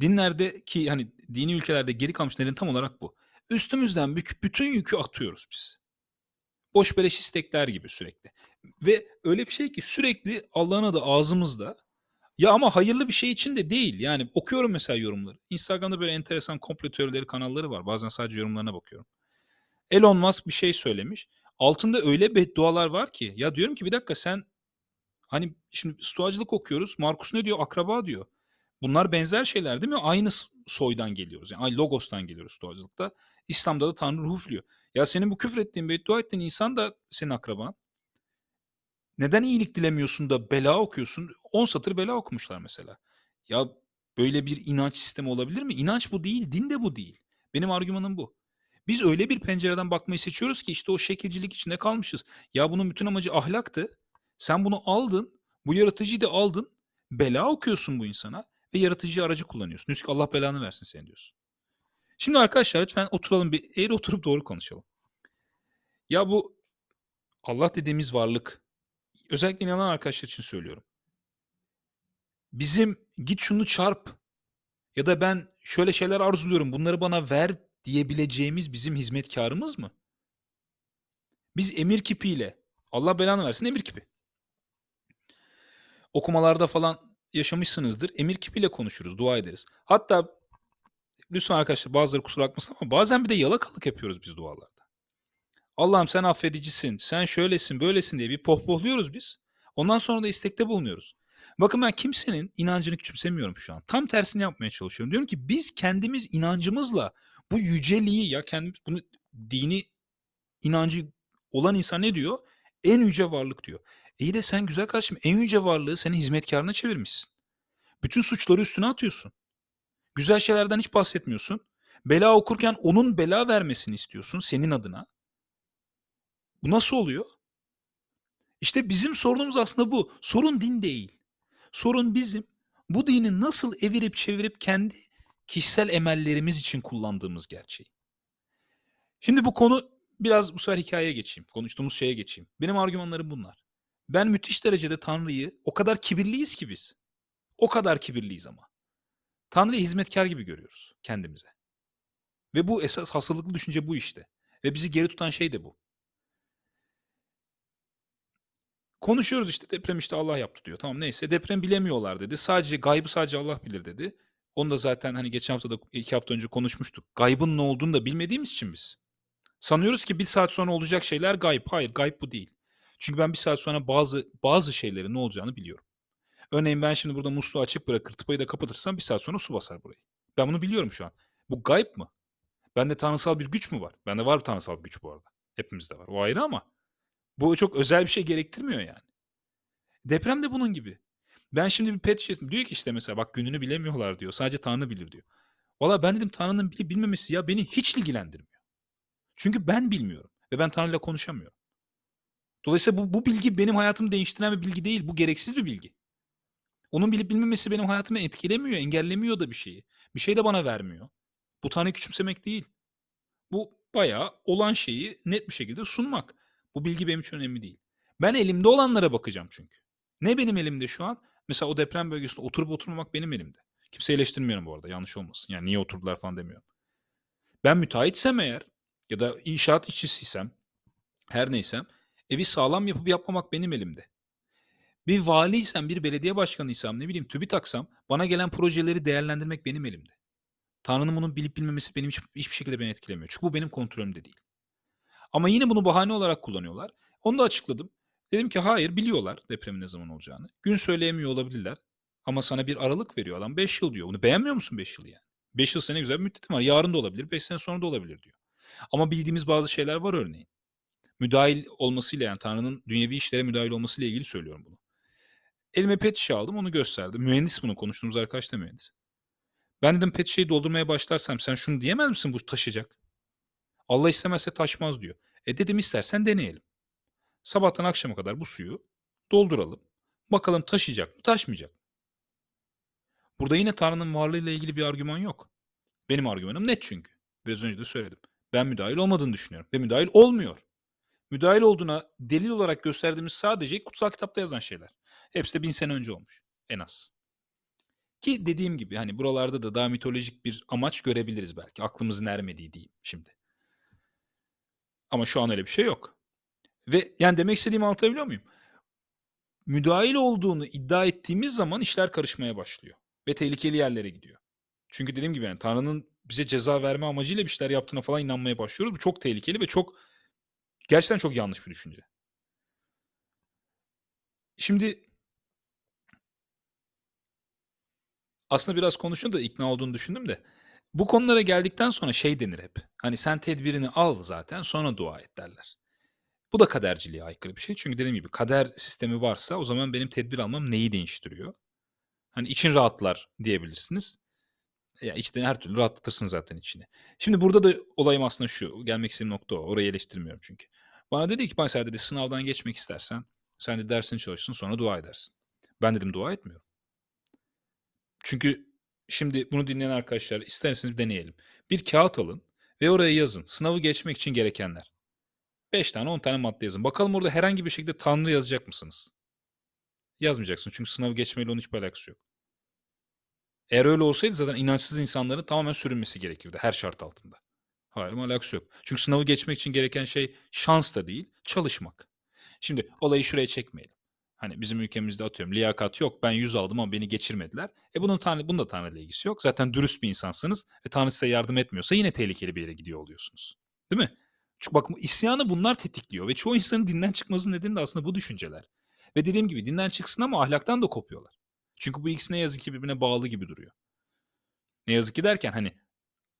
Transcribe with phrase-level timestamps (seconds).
[0.00, 3.16] Dinlerde ki hani dini ülkelerde geri kalmış nedeni tam olarak bu.
[3.50, 5.78] Üstümüzden bütün yükü atıyoruz biz.
[6.74, 8.32] Boş beleş istekler gibi sürekli.
[8.82, 11.76] Ve öyle bir şey ki sürekli Allah'ın adı ağzımızda.
[12.40, 14.00] Ya ama hayırlı bir şey için de değil.
[14.00, 15.38] Yani okuyorum mesela yorumları.
[15.50, 17.86] Instagram'da böyle enteresan komplo teorileri kanalları var.
[17.86, 19.06] Bazen sadece yorumlarına bakıyorum.
[19.90, 21.28] Elon Musk bir şey söylemiş.
[21.58, 23.34] Altında öyle beddualar var ki.
[23.36, 24.44] Ya diyorum ki bir dakika sen
[25.28, 26.96] hani şimdi stoacılık okuyoruz.
[26.98, 27.58] Markus ne diyor?
[27.60, 28.26] Akraba diyor.
[28.82, 29.98] Bunlar benzer şeyler değil mi?
[29.98, 30.28] Aynı
[30.66, 31.50] soydan geliyoruz.
[31.50, 33.10] Yani logostan geliyoruz stoacılıkta.
[33.48, 34.62] İslam'da da Tanrı ruhu üflüyor.
[34.94, 37.74] Ya senin bu küfür ettiğin, beddua ettiğin insan da senin akraban.
[39.20, 41.30] Neden iyilik dilemiyorsun da bela okuyorsun?
[41.52, 42.98] 10 satır bela okumuşlar mesela.
[43.48, 43.68] Ya
[44.18, 45.74] böyle bir inanç sistemi olabilir mi?
[45.74, 47.20] İnanç bu değil, din de bu değil.
[47.54, 48.34] Benim argümanım bu.
[48.86, 52.24] Biz öyle bir pencereden bakmayı seçiyoruz ki işte o şekilcilik içinde kalmışız.
[52.54, 53.98] Ya bunun bütün amacı ahlaktı.
[54.36, 56.70] Sen bunu aldın, bu yaratıcıyı da aldın,
[57.10, 59.92] bela okuyorsun bu insana ve yaratıcı aracı kullanıyorsun.
[59.92, 61.36] Nüsük Allah belanı versin seni diyorsun.
[62.18, 64.84] Şimdi arkadaşlar lütfen oturalım bir eğri oturup doğru konuşalım.
[66.10, 66.56] Ya bu
[67.42, 68.62] Allah dediğimiz varlık
[69.30, 70.84] özellikle inanan arkadaşlar için söylüyorum.
[72.52, 74.10] Bizim git şunu çarp
[74.96, 79.90] ya da ben şöyle şeyler arzuluyorum bunları bana ver diyebileceğimiz bizim hizmetkarımız mı?
[81.56, 82.60] Biz emir kipiyle
[82.92, 84.06] Allah belanı versin emir kipi.
[86.12, 88.10] Okumalarda falan yaşamışsınızdır.
[88.16, 89.66] Emir kipiyle konuşuruz, dua ederiz.
[89.84, 90.28] Hatta
[91.30, 94.79] lütfen arkadaşlar bazıları kusura bakmasın ama bazen bir de yalakalık yapıyoruz biz dualarda.
[95.80, 99.38] Allah'ım sen affedicisin, sen şöylesin, böylesin diye bir pohpohluyoruz biz.
[99.76, 101.16] Ondan sonra da istekte bulunuyoruz.
[101.58, 103.82] Bakın ben kimsenin inancını küçümsemiyorum şu an.
[103.86, 105.10] Tam tersini yapmaya çalışıyorum.
[105.10, 107.12] Diyorum ki biz kendimiz inancımızla
[107.52, 109.00] bu yüceliği ya kendi bunu
[109.50, 109.84] dini
[110.62, 111.06] inancı
[111.52, 112.38] olan insan ne diyor?
[112.84, 113.80] En yüce varlık diyor.
[114.18, 117.30] İyi de sen güzel kardeşim en yüce varlığı senin hizmetkarına çevirmişsin.
[118.02, 119.32] Bütün suçları üstüne atıyorsun.
[120.14, 121.60] Güzel şeylerden hiç bahsetmiyorsun.
[122.06, 125.06] Bela okurken onun bela vermesini istiyorsun senin adına.
[126.62, 127.26] Bu nasıl oluyor?
[128.60, 130.12] İşte bizim sorunumuz aslında bu.
[130.20, 131.18] Sorun din değil.
[131.72, 132.46] Sorun bizim
[132.88, 134.96] bu dini nasıl evirip çevirip kendi
[135.46, 137.90] kişisel emellerimiz için kullandığımız gerçeği.
[139.20, 139.90] Şimdi bu konu
[140.20, 141.46] biraz bu sefer hikayeye geçeyim.
[141.50, 142.48] Konuştuğumuz şeye geçeyim.
[142.60, 143.64] Benim argümanlarım bunlar.
[144.08, 146.96] Ben müthiş derecede Tanrı'yı o kadar kibirliyiz ki biz.
[147.58, 148.68] O kadar kibirliyiz ama.
[149.50, 151.48] Tanrı'yı hizmetkar gibi görüyoruz kendimize.
[152.54, 154.26] Ve bu esas hastalıklı düşünce bu işte.
[154.64, 155.76] Ve bizi geri tutan şey de bu.
[159.00, 160.78] Konuşuyoruz işte deprem işte Allah yaptı diyor.
[160.78, 162.36] Tamam neyse deprem bilemiyorlar dedi.
[162.36, 164.16] Sadece gaybı sadece Allah bilir dedi.
[164.56, 167.04] Onu da zaten hani geçen hafta da iki hafta önce konuşmuştuk.
[167.14, 168.96] Gaybın ne olduğunu da bilmediğimiz için biz.
[169.60, 171.62] Sanıyoruz ki bir saat sonra olacak şeyler gayb.
[171.70, 172.50] Hayır gayb bu değil.
[172.98, 175.84] Çünkü ben bir saat sonra bazı bazı şeylerin ne olacağını biliyorum.
[176.52, 179.82] Örneğin ben şimdi burada musluğu açık bırakır tıpayı da kapatırsam bir saat sonra su basar
[179.82, 179.98] burayı.
[180.36, 181.12] Ben bunu biliyorum şu an.
[181.50, 182.10] Bu gayb mı?
[182.76, 183.94] Bende tanrısal bir güç mü var?
[184.06, 185.30] Bende var bir tanrısal bir güç bu arada.
[185.56, 186.08] Hepimizde var.
[186.08, 186.62] O ayrı ama
[187.38, 189.10] bu çok özel bir şey gerektirmiyor yani.
[190.04, 190.98] Deprem de bunun gibi.
[191.52, 194.32] Ben şimdi bir pet şişesi diyor ki işte mesela bak gününü bilemiyorlar diyor.
[194.32, 195.24] Sadece Tanrı bilir diyor.
[195.80, 198.60] Valla ben dedim Tanrı'nın bilip bilmemesi ya beni hiç ilgilendirmiyor.
[199.36, 201.56] Çünkü ben bilmiyorum ve ben Tanrı'yla konuşamıyorum.
[202.64, 205.08] Dolayısıyla bu, bu bilgi benim hayatımı değiştiren bir bilgi değil.
[205.08, 205.94] Bu gereksiz bir bilgi.
[206.92, 209.84] Onun bilip bilmemesi benim hayatımı etkilemiyor, engellemiyor da bir şeyi.
[210.14, 211.08] Bir şey de bana vermiyor.
[211.62, 212.64] Bu Tanrı'yı küçümsemek değil.
[213.52, 216.34] Bu bayağı olan şeyi net bir şekilde sunmak.
[216.74, 217.78] Bu bilgi benim için önemli değil.
[218.20, 219.76] Ben elimde olanlara bakacağım çünkü.
[220.20, 221.22] Ne benim elimde şu an?
[221.48, 223.58] Mesela o deprem bölgesinde oturup oturmamak benim elimde.
[223.92, 225.52] Kimse eleştirmiyorum bu arada yanlış olmasın.
[225.52, 226.66] Yani niye oturdular falan demiyorum.
[227.64, 228.62] Ben müteahhitsem eğer
[229.10, 230.50] ya da inşaat işçisiysem
[231.30, 231.86] her neysem
[232.30, 234.08] evi sağlam yapıp yapmamak benim elimde.
[235.06, 240.10] Bir valiysem, bir belediye başkanıysam, ne bileyim TÜBİTAK'sam bana gelen projeleri değerlendirmek benim elimde.
[240.82, 243.28] Tanrı'nın bunu bilip bilmemesi benim hiç, hiçbir şekilde beni etkilemiyor.
[243.28, 244.36] Çünkü bu benim kontrolümde değil.
[245.32, 246.90] Ama yine bunu bahane olarak kullanıyorlar.
[247.22, 247.90] Onu da açıkladım.
[248.32, 250.48] Dedim ki hayır biliyorlar depremin ne zaman olacağını.
[250.62, 251.76] Gün söyleyemiyor olabilirler.
[252.24, 254.08] Ama sana bir aralık veriyor adam 5 yıl diyor.
[254.08, 255.22] Bunu beğenmiyor musun 5 yıl yani?
[255.54, 256.60] 5 yıl sene güzel bir müddetim var.
[256.60, 258.36] Yarın da olabilir, 5 sene sonra da olabilir diyor.
[258.92, 260.46] Ama bildiğimiz bazı şeyler var örneğin.
[261.20, 264.78] Müdahil olmasıyla yani Tanrı'nın dünyevi işlere müdahil olmasıyla ilgili söylüyorum bunu.
[265.74, 267.22] Elime pet şişe aldım onu gösterdim.
[267.22, 268.90] Mühendis bunu konuştuğumuz arkadaş da mühendis.
[269.82, 272.96] Ben dedim pet şişeyi doldurmaya başlarsam sen şunu diyemez misin bu taşıyacak?
[273.90, 275.14] Allah istemezse taşmaz diyor.
[275.46, 276.62] E dedim istersen deneyelim.
[277.42, 278.86] Sabahtan akşama kadar bu suyu
[279.32, 279.80] dolduralım.
[280.32, 281.78] Bakalım taşıyacak mı, taşmayacak mı?
[283.40, 285.50] Burada yine Tanrı'nın varlığıyla ilgili bir argüman yok.
[286.08, 287.12] Benim argümanım net çünkü.
[287.46, 288.18] Biraz önce de söyledim.
[288.52, 289.68] Ben müdahil olmadığını düşünüyorum.
[289.74, 290.58] Ve müdahil olmuyor.
[291.30, 294.94] Müdahil olduğuna delil olarak gösterdiğimiz sadece kutsal kitapta yazan şeyler.
[295.32, 296.42] Hepsi de bin sene önce olmuş.
[296.68, 297.12] En az.
[298.20, 301.82] Ki dediğim gibi hani buralarda da daha mitolojik bir amaç görebiliriz belki.
[301.82, 303.39] Aklımızın ermediği diyeyim şimdi.
[305.10, 306.16] Ama şu an öyle bir şey yok.
[306.88, 308.42] Ve yani demek istediğimi anlatabiliyor muyum?
[309.66, 312.96] Müdahil olduğunu iddia ettiğimiz zaman işler karışmaya başlıyor
[313.28, 314.38] ve tehlikeli yerlere gidiyor.
[314.88, 318.94] Çünkü dediğim gibi yani Tanrı'nın bize ceza verme amacıyla bir şeyler yaptığına falan inanmaya başlıyoruz.
[318.94, 319.94] Bu çok tehlikeli ve çok
[320.88, 322.02] gerçekten çok yanlış bir düşünce.
[324.56, 325.04] Şimdi
[328.50, 330.42] aslında biraz konuşun da ikna olduğunu düşündüm de
[330.94, 332.74] bu konulara geldikten sonra şey denir hep.
[333.02, 335.74] Hani sen tedbirini al zaten sonra dua et derler.
[336.52, 337.76] Bu da kaderciliğe aykırı bir şey.
[337.76, 341.54] Çünkü dediğim gibi kader sistemi varsa o zaman benim tedbir almam neyi değiştiriyor?
[342.32, 344.18] Hani için rahatlar diyebilirsiniz.
[345.02, 346.84] Ya içten her türlü rahatlatırsın zaten içini.
[347.18, 348.84] Şimdi burada da olayım aslında şu.
[348.84, 349.58] Gelmek istediğim nokta o.
[349.58, 350.66] Orayı eleştirmiyorum çünkü.
[351.10, 353.24] Bana dedi ki mesela dedi sınavdan geçmek istersen
[353.58, 355.34] sen de dersini çalışsın sonra dua edersin.
[355.82, 356.62] Ben dedim dua etmiyorum.
[358.24, 358.69] Çünkü
[359.10, 361.34] şimdi bunu dinleyen arkadaşlar isterseniz deneyelim.
[361.70, 362.42] Bir kağıt alın
[362.82, 363.44] ve oraya yazın.
[363.46, 364.92] Sınavı geçmek için gerekenler.
[365.72, 366.84] 5 tane 10 tane madde yazın.
[366.84, 369.08] Bakalım orada herhangi bir şekilde Tanrı yazacak mısınız?
[370.20, 372.18] Yazmayacaksınız çünkü sınavı geçmeyle onun hiçbir alakası yok.
[373.70, 377.36] Eğer öyle olsaydı zaten inançsız insanların tamamen sürünmesi gerekirdi her şart altında.
[377.90, 378.68] Hayır alakası yok.
[378.82, 382.08] Çünkü sınavı geçmek için gereken şey şans da değil, çalışmak.
[382.60, 383.96] Şimdi olayı şuraya çekmeyelim.
[384.40, 387.70] Hani bizim ülkemizde atıyorum liyakat yok ben 100 aldım ama beni geçirmediler.
[387.96, 389.42] E bunun Tanrı, bunun da Tanrı ile ilgisi yok.
[389.42, 393.56] Zaten dürüst bir insansınız ve Tanrı size yardım etmiyorsa yine tehlikeli bir yere gidiyor oluyorsunuz.
[393.90, 394.16] Değil mi?
[394.60, 398.64] Çünkü bak isyanı bunlar tetikliyor ve çoğu insanın dinden çıkmasının nedeni de aslında bu düşünceler.
[399.16, 401.34] Ve dediğim gibi dinden çıksın ama ahlaktan da kopuyorlar.
[401.76, 403.72] Çünkü bu ikisi ne yazık ki birbirine bağlı gibi duruyor.
[404.86, 405.72] Ne yazık ki derken hani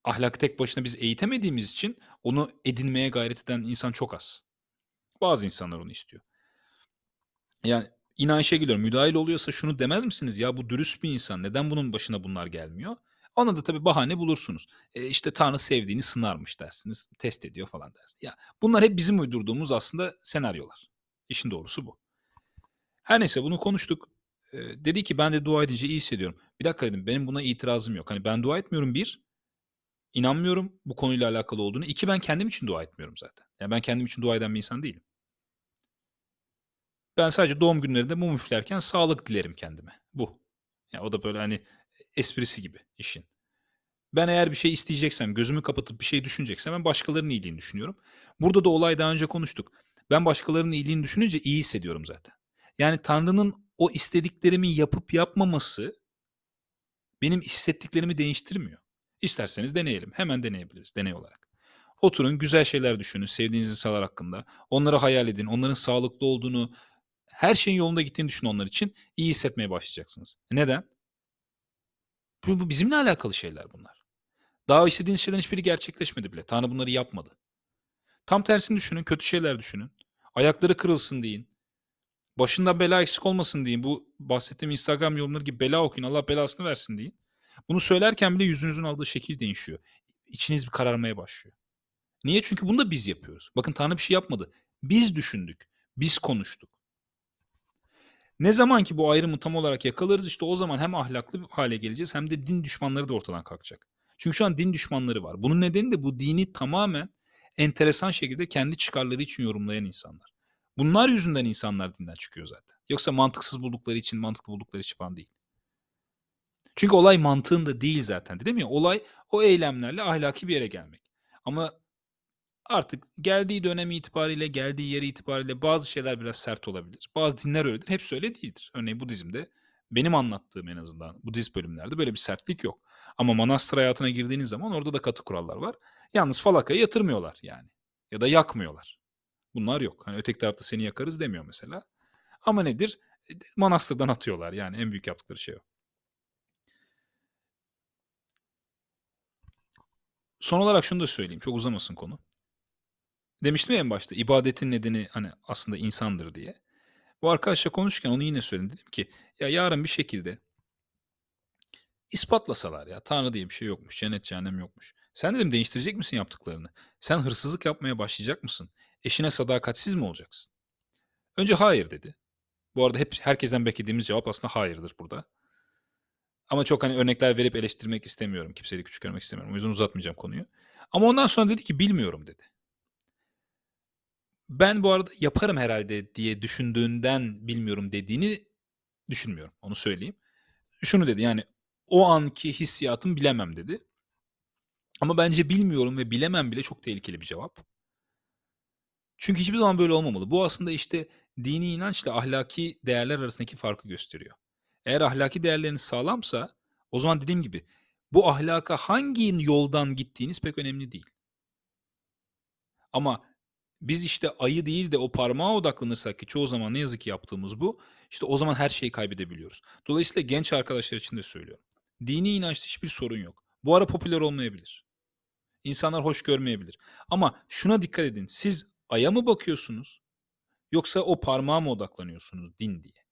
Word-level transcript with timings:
ahlakı 0.04 0.38
tek 0.38 0.59
başına 0.59 0.85
biz 0.85 0.97
eğitemediğimiz 0.99 1.71
için 1.73 1.99
onu 2.23 2.50
edinmeye 2.64 3.09
gayret 3.09 3.42
eden 3.42 3.62
insan 3.62 3.92
çok 3.92 4.14
az. 4.14 4.42
Bazı 5.21 5.45
insanlar 5.45 5.78
onu 5.78 5.90
istiyor. 5.90 6.23
Yani 7.64 7.87
inanışa 8.17 8.57
geliyorum. 8.57 8.83
Müdahil 8.83 9.14
oluyorsa 9.14 9.52
şunu 9.52 9.79
demez 9.79 10.05
misiniz? 10.05 10.38
Ya 10.38 10.57
bu 10.57 10.69
dürüst 10.71 11.02
bir 11.02 11.12
insan. 11.12 11.43
Neden 11.43 11.71
bunun 11.71 11.93
başına 11.93 12.25
bunlar 12.25 12.47
gelmiyor? 12.47 12.97
Ona 13.37 13.57
da 13.57 13.62
tabii 13.62 13.85
bahane 13.85 14.19
bulursunuz. 14.19 14.67
E 14.95 15.07
işte 15.07 15.31
Tanrı 15.31 15.59
sevdiğini 15.59 16.02
sınarmış 16.02 16.61
dersiniz. 16.61 17.09
Test 17.19 17.45
ediyor 17.45 17.69
falan 17.69 17.95
dersiniz. 17.95 18.19
Ya 18.23 18.37
bunlar 18.62 18.83
hep 18.85 18.97
bizim 18.97 19.21
uydurduğumuz 19.21 19.73
aslında 19.73 20.14
senaryolar. 20.23 20.90
İşin 21.29 21.50
doğrusu 21.50 21.87
bu. 21.87 21.99
Her 23.02 23.21
neyse 23.21 23.43
bunu 23.43 23.59
konuştuk. 23.61 24.09
Ee, 24.52 24.59
dedi 24.85 25.02
ki 25.05 25.19
ben 25.19 25.33
de 25.33 25.45
dua 25.45 25.64
edince 25.64 25.87
iyi 25.87 25.97
hissediyorum. 25.97 26.38
Bir 26.61 26.64
dakika 26.64 26.87
dedim 26.87 27.07
benim 27.07 27.26
buna 27.26 27.43
itirazım 27.43 27.97
yok. 27.97 28.11
Hani 28.11 28.25
ben 28.25 28.43
dua 28.43 28.58
etmiyorum 28.58 28.95
bir. 28.95 29.21
inanmıyorum 30.15 30.73
bu 30.87 30.97
konuyla 30.97 31.30
alakalı 31.30 31.63
olduğunu. 31.63 31.85
İki 31.85 32.08
ben 32.08 32.19
kendim 32.19 32.49
için 32.49 32.67
dua 32.67 32.82
etmiyorum 32.82 33.17
zaten. 33.17 33.47
Yani 33.61 33.71
ben 33.71 33.80
kendim 33.80 34.06
için 34.06 34.23
dua 34.23 34.37
eden 34.37 34.54
bir 34.54 34.58
insan 34.58 34.82
değilim. 34.82 35.02
Ben 37.17 37.29
sadece 37.29 37.61
doğum 37.61 37.81
günlerinde 37.81 38.15
mum 38.15 38.37
üflerken 38.37 38.79
sağlık 38.79 39.27
dilerim 39.27 39.55
kendime. 39.55 39.93
Bu. 40.15 40.41
Yani 40.93 41.05
o 41.05 41.13
da 41.13 41.23
böyle 41.23 41.39
hani 41.39 41.63
esprisi 42.17 42.63
gibi 42.63 42.79
işin. 42.99 43.27
Ben 44.13 44.29
eğer 44.29 44.51
bir 44.51 44.57
şey 44.57 44.73
isteyeceksem, 44.73 45.35
gözümü 45.35 45.63
kapatıp 45.63 46.01
bir 46.01 46.05
şey 46.05 46.25
düşüneceksem 46.25 46.73
ben 46.73 46.85
başkalarının 46.85 47.31
iyiliğini 47.31 47.59
düşünüyorum. 47.59 47.97
Burada 48.41 48.65
da 48.65 48.69
olay 48.69 48.99
daha 48.99 49.13
önce 49.13 49.27
konuştuk. 49.27 49.73
Ben 50.11 50.25
başkalarının 50.25 50.73
iyiliğini 50.73 51.03
düşününce 51.03 51.39
iyi 51.39 51.59
hissediyorum 51.59 52.07
zaten. 52.07 52.35
Yani 52.79 52.99
Tanrı'nın 53.03 53.55
o 53.79 53.91
istediklerimi 53.91 54.69
yapıp 54.69 55.15
yapmaması 55.15 56.01
benim 57.23 57.41
hissettiklerimi 57.41 58.19
değiştirmiyor. 58.19 58.79
İsterseniz 59.21 59.75
deneyelim. 59.75 60.11
Hemen 60.15 60.43
deneyebiliriz 60.43 60.97
deney 60.97 61.15
olarak. 61.15 61.49
Oturun 62.03 62.39
güzel 62.39 62.65
şeyler 62.65 62.99
düşünün 62.99 63.27
sevdiğiniz 63.27 63.71
insanlar 63.71 64.03
hakkında. 64.03 64.45
Onları 64.71 64.97
hayal 64.97 65.29
edin. 65.29 65.47
Onların 65.47 65.75
sağlıklı 65.75 66.27
olduğunu, 66.27 66.73
her 67.41 67.55
şeyin 67.55 67.79
yolunda 67.79 68.03
gittiğini 68.03 68.29
düşünün 68.29 68.50
onlar 68.50 68.67
için. 68.67 68.95
iyi 69.17 69.31
hissetmeye 69.31 69.71
başlayacaksınız. 69.71 70.37
Neden? 70.50 70.85
Bu, 72.47 72.61
bu 72.61 72.69
bizimle 72.69 72.97
alakalı 72.97 73.35
şeyler 73.35 73.73
bunlar. 73.73 74.03
Daha 74.69 74.89
istediğiniz 74.89 75.21
şeylerin 75.21 75.43
hiçbiri 75.43 75.63
gerçekleşmedi 75.63 76.33
bile. 76.33 76.43
Tanrı 76.43 76.71
bunları 76.71 76.91
yapmadı. 76.91 77.37
Tam 78.26 78.43
tersini 78.43 78.76
düşünün, 78.76 79.05
kötü 79.05 79.26
şeyler 79.26 79.59
düşünün. 79.59 79.91
Ayakları 80.35 80.76
kırılsın 80.76 81.23
deyin. 81.23 81.49
Başında 82.39 82.81
bela 82.81 83.03
eksik 83.03 83.26
olmasın 83.26 83.65
deyin. 83.65 83.83
Bu 83.83 84.09
bahsettiğim 84.19 84.71
Instagram 84.71 85.17
yorumları 85.17 85.45
gibi 85.45 85.61
bela 85.61 85.83
okuyun. 85.83 86.09
Allah 86.09 86.29
belasını 86.29 86.67
versin 86.67 86.99
deyin. 86.99 87.19
Bunu 87.69 87.81
söylerken 87.81 88.39
bile 88.39 88.45
yüzünüzün 88.45 88.83
aldığı 88.83 89.07
şekil 89.07 89.41
değişiyor. 89.41 89.79
İçiniz 90.26 90.67
bir 90.67 90.71
kararmaya 90.71 91.17
başlıyor. 91.17 91.57
Niye? 92.25 92.43
Çünkü 92.43 92.67
bunu 92.67 92.79
da 92.79 92.91
biz 92.91 93.07
yapıyoruz. 93.07 93.50
Bakın 93.57 93.73
Tanrı 93.73 93.97
bir 93.97 94.03
şey 94.03 94.15
yapmadı. 94.15 94.53
Biz 94.83 95.17
düşündük. 95.17 95.69
Biz 95.97 96.19
konuştuk. 96.19 96.79
Ne 98.41 98.53
zaman 98.53 98.85
ki 98.85 98.97
bu 98.97 99.11
ayrımı 99.11 99.41
tam 99.41 99.57
olarak 99.57 99.85
yakalarız 99.85 100.26
işte 100.26 100.45
o 100.45 100.57
zaman 100.57 100.79
hem 100.79 100.95
ahlaklı 100.95 101.47
hale 101.50 101.76
geleceğiz 101.76 102.15
hem 102.15 102.31
de 102.31 102.47
din 102.47 102.65
düşmanları 102.65 103.09
da 103.09 103.15
ortadan 103.15 103.45
kalkacak. 103.45 103.87
Çünkü 104.17 104.37
şu 104.37 104.45
an 104.45 104.59
din 104.59 104.73
düşmanları 104.73 105.23
var. 105.23 105.43
Bunun 105.43 105.61
nedeni 105.61 105.93
de 105.93 106.03
bu 106.03 106.21
dini 106.21 106.53
tamamen 106.53 107.09
enteresan 107.59 108.11
şekilde 108.11 108.47
kendi 108.47 108.76
çıkarları 108.76 109.23
için 109.23 109.43
yorumlayan 109.43 109.85
insanlar. 109.85 110.31
Bunlar 110.79 111.09
yüzünden 111.09 111.45
insanlar 111.45 111.99
dinden 111.99 112.15
çıkıyor 112.15 112.47
zaten. 112.47 112.76
Yoksa 112.89 113.13
mantıksız 113.13 113.63
buldukları 113.63 113.99
için, 113.99 114.19
mantıklı 114.19 114.53
buldukları 114.53 114.83
için 114.83 114.97
falan 114.97 115.17
değil. 115.17 115.31
Çünkü 116.76 116.95
olay 116.95 117.19
mantığında 117.19 117.81
değil 117.81 118.03
zaten 118.03 118.41
değil 118.41 118.57
mi? 118.57 118.65
Olay 118.65 119.03
o 119.31 119.43
eylemlerle 119.43 120.03
ahlaki 120.03 120.49
bir 120.49 120.55
yere 120.55 120.67
gelmek. 120.67 121.03
Ama 121.45 121.73
artık 122.71 123.04
geldiği 123.21 123.65
dönem 123.65 123.91
itibariyle, 123.91 124.47
geldiği 124.47 124.91
yeri 124.91 125.06
itibariyle 125.06 125.63
bazı 125.63 125.91
şeyler 125.91 126.21
biraz 126.21 126.37
sert 126.37 126.69
olabilir. 126.69 127.11
Bazı 127.15 127.39
dinler 127.39 127.65
öyledir. 127.65 127.89
Hepsi 127.89 128.15
öyle 128.15 128.35
değildir. 128.35 128.73
Örneğin 128.75 129.00
Budizm'de 129.00 129.50
benim 129.91 130.15
anlattığım 130.15 130.69
en 130.69 130.76
azından 130.76 131.21
Budist 131.25 131.56
bölümlerde 131.56 131.99
böyle 131.99 132.13
bir 132.13 132.19
sertlik 132.19 132.65
yok. 132.65 132.78
Ama 133.19 133.35
manastır 133.35 133.76
hayatına 133.78 134.11
girdiğiniz 134.11 134.49
zaman 134.49 134.73
orada 134.73 134.93
da 134.93 135.02
katı 135.02 135.23
kurallar 135.23 135.56
var. 135.56 135.76
Yalnız 136.15 136.41
falakayı 136.41 136.80
yatırmıyorlar 136.80 137.39
yani. 137.43 137.69
Ya 138.11 138.21
da 138.21 138.28
yakmıyorlar. 138.28 138.99
Bunlar 139.54 139.80
yok. 139.80 140.02
Hani 140.06 140.17
öteki 140.17 140.39
tarafta 140.39 140.65
seni 140.65 140.83
yakarız 140.83 141.21
demiyor 141.21 141.45
mesela. 141.47 141.83
Ama 142.43 142.63
nedir? 142.63 142.99
E, 143.30 143.35
manastırdan 143.56 144.09
atıyorlar. 144.09 144.52
Yani 144.52 144.76
en 144.76 144.91
büyük 144.93 145.06
yaptıkları 145.06 145.39
şey 145.39 145.54
o. 145.54 145.59
Son 150.41 150.61
olarak 150.61 150.85
şunu 150.85 151.00
da 151.00 151.06
söyleyeyim. 151.06 151.41
Çok 151.41 151.56
uzamasın 151.56 151.95
konu. 151.95 152.19
Demiştim 153.45 153.75
ya 153.75 153.81
en 153.81 153.91
başta 153.91 154.15
ibadetin 154.15 154.71
nedeni 154.71 155.09
hani 155.11 155.31
aslında 155.45 155.79
insandır 155.79 156.35
diye. 156.35 156.55
Bu 157.23 157.31
arkadaşla 157.31 157.71
konuşurken 157.71 158.11
onu 158.11 158.23
yine 158.23 158.43
söyledim. 158.43 158.73
Dedim 158.73 158.91
ki 158.93 159.11
ya 159.41 159.49
yarın 159.49 159.85
bir 159.85 159.89
şekilde 159.89 160.39
ispatlasalar 162.11 162.87
ya 162.87 163.00
Tanrı 163.00 163.33
diye 163.33 163.49
bir 163.49 163.55
şey 163.55 163.69
yokmuş. 163.69 163.99
Cennet 163.99 164.25
cehennem 164.25 164.59
yokmuş. 164.59 164.95
Sen 165.13 165.35
dedim 165.35 165.53
değiştirecek 165.53 165.97
misin 165.97 166.17
yaptıklarını? 166.17 166.69
Sen 167.00 167.19
hırsızlık 167.19 167.67
yapmaya 167.67 167.99
başlayacak 167.99 168.43
mısın? 168.43 168.71
Eşine 169.05 169.31
sadakatsiz 169.31 169.95
mi 169.95 170.05
olacaksın? 170.05 170.53
Önce 171.37 171.55
hayır 171.55 171.91
dedi. 171.91 172.17
Bu 172.75 172.87
arada 172.87 172.99
hep 172.99 173.15
herkesten 173.21 173.67
beklediğimiz 173.67 174.07
cevap 174.07 174.29
aslında 174.29 174.55
hayırdır 174.55 174.95
burada. 174.99 175.25
Ama 176.49 176.65
çok 176.65 176.83
hani 176.83 176.97
örnekler 176.97 177.37
verip 177.37 177.57
eleştirmek 177.57 178.07
istemiyorum. 178.07 178.53
Kimseyi 178.53 178.85
küçük 178.85 179.03
görmek 179.03 179.23
istemiyorum. 179.23 179.53
O 179.53 179.57
yüzden 179.57 179.69
uzatmayacağım 179.69 180.17
konuyu. 180.17 180.47
Ama 180.93 181.07
ondan 181.07 181.26
sonra 181.26 181.49
dedi 181.49 181.65
ki 181.65 181.79
bilmiyorum 181.79 182.26
dedi. 182.26 182.50
Ben 184.50 184.82
bu 184.82 184.93
arada 184.93 185.10
yaparım 185.21 185.56
herhalde 185.56 186.15
diye 186.15 186.43
düşündüğünden 186.43 187.49
bilmiyorum 187.49 187.93
dediğini 187.93 188.45
düşünmüyorum. 189.10 189.54
Onu 189.63 189.75
söyleyeyim. 189.75 190.17
Şunu 190.84 191.06
dedi 191.06 191.23
yani 191.23 191.45
o 191.86 192.06
anki 192.06 192.52
hissiyatım 192.52 193.17
bilemem 193.17 193.56
dedi. 193.56 193.84
Ama 195.00 195.17
bence 195.17 195.49
bilmiyorum 195.49 195.99
ve 195.99 196.10
bilemem 196.10 196.52
bile 196.52 196.63
çok 196.63 196.82
tehlikeli 196.82 197.21
bir 197.21 197.26
cevap. 197.26 197.60
Çünkü 199.17 199.41
hiçbir 199.41 199.58
zaman 199.58 199.78
böyle 199.78 199.93
olmamalı. 199.93 200.30
Bu 200.30 200.45
aslında 200.45 200.71
işte 200.71 201.08
dini 201.45 201.73
inançla 201.73 202.19
ahlaki 202.19 202.78
değerler 202.86 203.19
arasındaki 203.19 203.56
farkı 203.56 203.89
gösteriyor. 203.89 204.36
Eğer 204.84 205.00
ahlaki 205.00 205.43
değerleriniz 205.43 205.82
sağlamsa 205.82 206.56
o 206.93 206.99
zaman 206.99 207.21
dediğim 207.21 207.43
gibi 207.43 207.65
bu 208.13 208.28
ahlaka 208.28 208.76
hangi 208.76 209.45
yoldan 209.45 209.97
gittiğiniz 209.97 210.41
pek 210.41 210.58
önemli 210.58 210.93
değil. 210.93 211.06
Ama 212.93 213.29
biz 213.80 214.04
işte 214.04 214.30
ayı 214.38 214.66
değil 214.66 214.93
de 214.93 214.99
o 214.99 215.12
parmağa 215.12 215.54
odaklanırsak 215.54 216.19
ki 216.19 216.26
çoğu 216.26 216.47
zaman 216.47 216.75
ne 216.75 216.78
yazık 216.78 217.00
ki 217.00 217.10
yaptığımız 217.10 217.60
bu, 217.60 217.80
işte 218.10 218.26
o 218.26 218.36
zaman 218.36 218.54
her 218.54 218.69
şeyi 218.69 218.93
kaybedebiliyoruz. 218.93 219.62
Dolayısıyla 219.88 220.23
genç 220.23 220.52
arkadaşlar 220.52 220.99
için 220.99 221.16
de 221.16 221.23
söylüyorum. 221.23 221.64
Dini 222.06 222.36
inançta 222.36 222.66
hiçbir 222.66 222.88
sorun 222.88 223.19
yok. 223.19 223.45
Bu 223.64 223.76
ara 223.76 223.86
popüler 223.86 224.21
olmayabilir. 224.21 224.84
İnsanlar 225.64 226.04
hoş 226.04 226.23
görmeyebilir. 226.23 226.78
Ama 227.10 227.34
şuna 227.49 227.82
dikkat 227.82 228.04
edin. 228.04 228.26
Siz 228.26 228.73
aya 228.88 229.10
mı 229.10 229.26
bakıyorsunuz 229.26 230.00
yoksa 230.73 231.00
o 231.00 231.21
parmağa 231.21 231.60
mı 231.60 231.71
odaklanıyorsunuz 231.71 232.58
din 232.58 232.84
diye? 232.84 233.04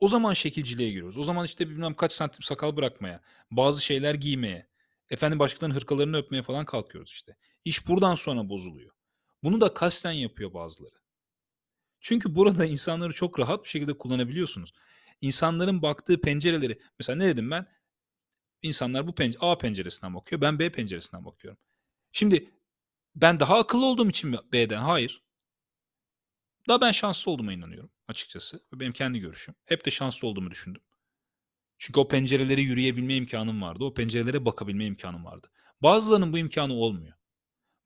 O 0.00 0.08
zaman 0.08 0.32
şekilciliğe 0.32 0.90
giriyoruz. 0.90 1.18
O 1.18 1.22
zaman 1.22 1.44
işte 1.44 1.68
bilmem 1.68 1.94
kaç 1.94 2.12
santim 2.12 2.42
sakal 2.42 2.76
bırakmaya, 2.76 3.20
bazı 3.50 3.84
şeyler 3.84 4.14
giymeye, 4.14 4.68
efendim 5.10 5.38
başkalarının 5.38 5.76
hırkalarını 5.76 6.16
öpmeye 6.16 6.42
falan 6.42 6.64
kalkıyoruz 6.64 7.10
işte. 7.10 7.36
İş 7.64 7.88
buradan 7.88 8.14
sonra 8.14 8.48
bozuluyor. 8.48 8.99
Bunu 9.42 9.60
da 9.60 9.74
kasten 9.74 10.12
yapıyor 10.12 10.54
bazıları. 10.54 10.94
Çünkü 12.00 12.34
burada 12.34 12.64
insanları 12.64 13.12
çok 13.12 13.38
rahat 13.38 13.64
bir 13.64 13.68
şekilde 13.68 13.98
kullanabiliyorsunuz. 13.98 14.72
İnsanların 15.20 15.82
baktığı 15.82 16.20
pencereleri, 16.20 16.78
mesela 16.98 17.16
ne 17.16 17.26
dedim 17.26 17.50
ben? 17.50 17.66
İnsanlar 18.62 19.06
bu 19.06 19.14
pencere, 19.14 19.46
A 19.46 19.58
penceresinden 19.58 20.14
bakıyor, 20.14 20.40
ben 20.40 20.58
B 20.58 20.72
penceresinden 20.72 21.24
bakıyorum. 21.24 21.60
Şimdi 22.12 22.50
ben 23.14 23.40
daha 23.40 23.58
akıllı 23.58 23.86
olduğum 23.86 24.10
için 24.10 24.30
mi 24.30 24.38
B'den? 24.52 24.82
Hayır. 24.82 25.22
Da 26.68 26.80
ben 26.80 26.92
şanslı 26.92 27.32
olduğuma 27.32 27.52
inanıyorum 27.52 27.90
açıkçası. 28.08 28.60
Benim 28.72 28.92
kendi 28.92 29.18
görüşüm. 29.18 29.54
Hep 29.64 29.84
de 29.86 29.90
şanslı 29.90 30.28
olduğumu 30.28 30.50
düşündüm. 30.50 30.82
Çünkü 31.78 32.00
o 32.00 32.08
pencerelere 32.08 32.60
yürüyebilme 32.60 33.14
imkanım 33.14 33.62
vardı. 33.62 33.84
O 33.84 33.94
pencerelere 33.94 34.44
bakabilme 34.44 34.86
imkanım 34.86 35.24
vardı. 35.24 35.50
Bazılarının 35.82 36.32
bu 36.32 36.38
imkanı 36.38 36.72
olmuyor. 36.72 37.16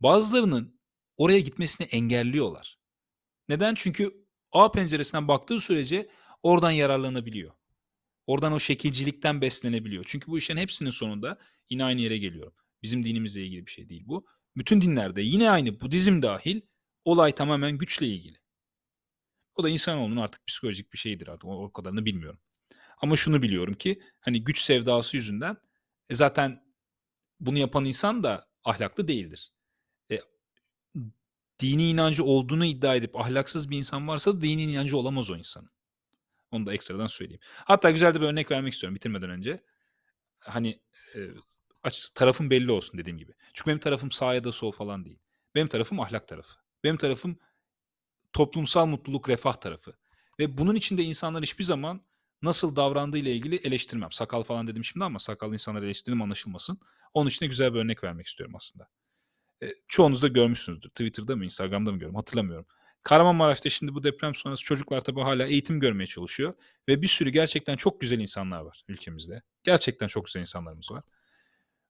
Bazılarının 0.00 0.73
oraya 1.16 1.40
gitmesini 1.40 1.86
engelliyorlar. 1.86 2.78
Neden? 3.48 3.74
Çünkü 3.74 4.24
A 4.52 4.72
penceresinden 4.72 5.28
baktığı 5.28 5.60
sürece 5.60 6.08
oradan 6.42 6.70
yararlanabiliyor. 6.70 7.52
Oradan 8.26 8.52
o 8.52 8.60
şekilcilikten 8.60 9.40
beslenebiliyor. 9.40 10.04
Çünkü 10.06 10.26
bu 10.26 10.38
işlerin 10.38 10.60
hepsinin 10.60 10.90
sonunda 10.90 11.38
yine 11.70 11.84
aynı 11.84 12.00
yere 12.00 12.18
geliyorum. 12.18 12.54
Bizim 12.82 13.04
dinimizle 13.04 13.44
ilgili 13.44 13.66
bir 13.66 13.70
şey 13.70 13.88
değil 13.88 14.02
bu. 14.06 14.26
Bütün 14.56 14.80
dinlerde 14.80 15.22
yine 15.22 15.50
aynı 15.50 15.80
Budizm 15.80 16.22
dahil 16.22 16.60
olay 17.04 17.34
tamamen 17.34 17.78
güçle 17.78 18.06
ilgili. 18.06 18.38
O 19.54 19.64
da 19.64 19.68
insanoğlunun 19.68 20.16
artık 20.16 20.46
psikolojik 20.46 20.92
bir 20.92 20.98
şeyidir 20.98 21.28
artık. 21.28 21.44
O, 21.44 21.72
kadarını 21.72 22.04
bilmiyorum. 22.04 22.40
Ama 22.98 23.16
şunu 23.16 23.42
biliyorum 23.42 23.74
ki 23.74 24.02
hani 24.20 24.44
güç 24.44 24.60
sevdası 24.60 25.16
yüzünden 25.16 25.56
e 26.10 26.14
zaten 26.14 26.64
bunu 27.40 27.58
yapan 27.58 27.84
insan 27.84 28.22
da 28.22 28.48
ahlaklı 28.64 29.08
değildir. 29.08 29.52
Dini 31.64 31.88
inancı 31.90 32.24
olduğunu 32.24 32.64
iddia 32.64 32.94
edip 32.94 33.20
ahlaksız 33.20 33.70
bir 33.70 33.78
insan 33.78 34.08
varsa 34.08 34.36
da 34.36 34.40
dini 34.40 34.62
inancı 34.62 34.96
olamaz 34.96 35.30
o 35.30 35.36
insanın. 35.36 35.70
Onu 36.50 36.66
da 36.66 36.74
ekstradan 36.74 37.06
söyleyeyim. 37.06 37.40
Hatta 37.64 37.90
güzel 37.90 38.14
de 38.14 38.20
bir 38.20 38.26
örnek 38.26 38.50
vermek 38.50 38.72
istiyorum 38.72 38.94
bitirmeden 38.94 39.30
önce. 39.30 39.60
Hani 40.38 40.80
e, 41.14 41.18
açıkçası 41.82 42.14
tarafım 42.14 42.50
belli 42.50 42.72
olsun 42.72 42.98
dediğim 42.98 43.18
gibi. 43.18 43.32
Çünkü 43.54 43.68
benim 43.68 43.78
tarafım 43.78 44.10
sağ 44.10 44.34
ya 44.34 44.44
da 44.44 44.52
sol 44.52 44.72
falan 44.72 45.04
değil. 45.04 45.18
Benim 45.54 45.68
tarafım 45.68 46.00
ahlak 46.00 46.28
tarafı. 46.28 46.54
Benim 46.84 46.96
tarafım 46.96 47.38
toplumsal 48.32 48.86
mutluluk, 48.86 49.28
refah 49.28 49.54
tarafı. 49.54 49.92
Ve 50.38 50.58
bunun 50.58 50.74
içinde 50.74 51.02
insanlar 51.02 51.42
hiçbir 51.42 51.64
zaman 51.64 52.00
nasıl 52.42 52.76
davrandığı 52.76 53.18
ile 53.18 53.32
ilgili 53.32 53.56
eleştirmem. 53.56 54.12
Sakal 54.12 54.42
falan 54.42 54.66
dedim 54.66 54.84
şimdi 54.84 55.04
ama 55.04 55.18
sakal 55.18 55.52
insanları 55.52 55.84
eleştirdim 55.84 56.22
anlaşılmasın. 56.22 56.78
Onun 57.14 57.28
için 57.28 57.46
de 57.46 57.48
güzel 57.48 57.74
bir 57.74 57.78
örnek 57.78 58.04
vermek 58.04 58.26
istiyorum 58.26 58.56
aslında. 58.56 58.88
E, 59.64 59.74
çoğunuz 59.88 60.22
da 60.22 60.28
görmüşsünüzdür. 60.28 60.88
Twitter'da 60.88 61.36
mı, 61.36 61.44
Instagram'da 61.44 61.90
mı 61.90 61.96
görüyorum 61.96 62.16
hatırlamıyorum. 62.16 62.66
Kahramanmaraş'ta 63.02 63.70
şimdi 63.70 63.94
bu 63.94 64.02
deprem 64.02 64.34
sonrası 64.34 64.64
çocuklar 64.64 65.00
tabii 65.00 65.20
hala 65.20 65.46
eğitim 65.46 65.80
görmeye 65.80 66.06
çalışıyor. 66.06 66.54
Ve 66.88 67.02
bir 67.02 67.08
sürü 67.08 67.30
gerçekten 67.30 67.76
çok 67.76 68.00
güzel 68.00 68.20
insanlar 68.20 68.60
var 68.60 68.84
ülkemizde. 68.88 69.42
Gerçekten 69.64 70.06
çok 70.08 70.26
güzel 70.26 70.40
insanlarımız 70.40 70.90
var. 70.90 71.02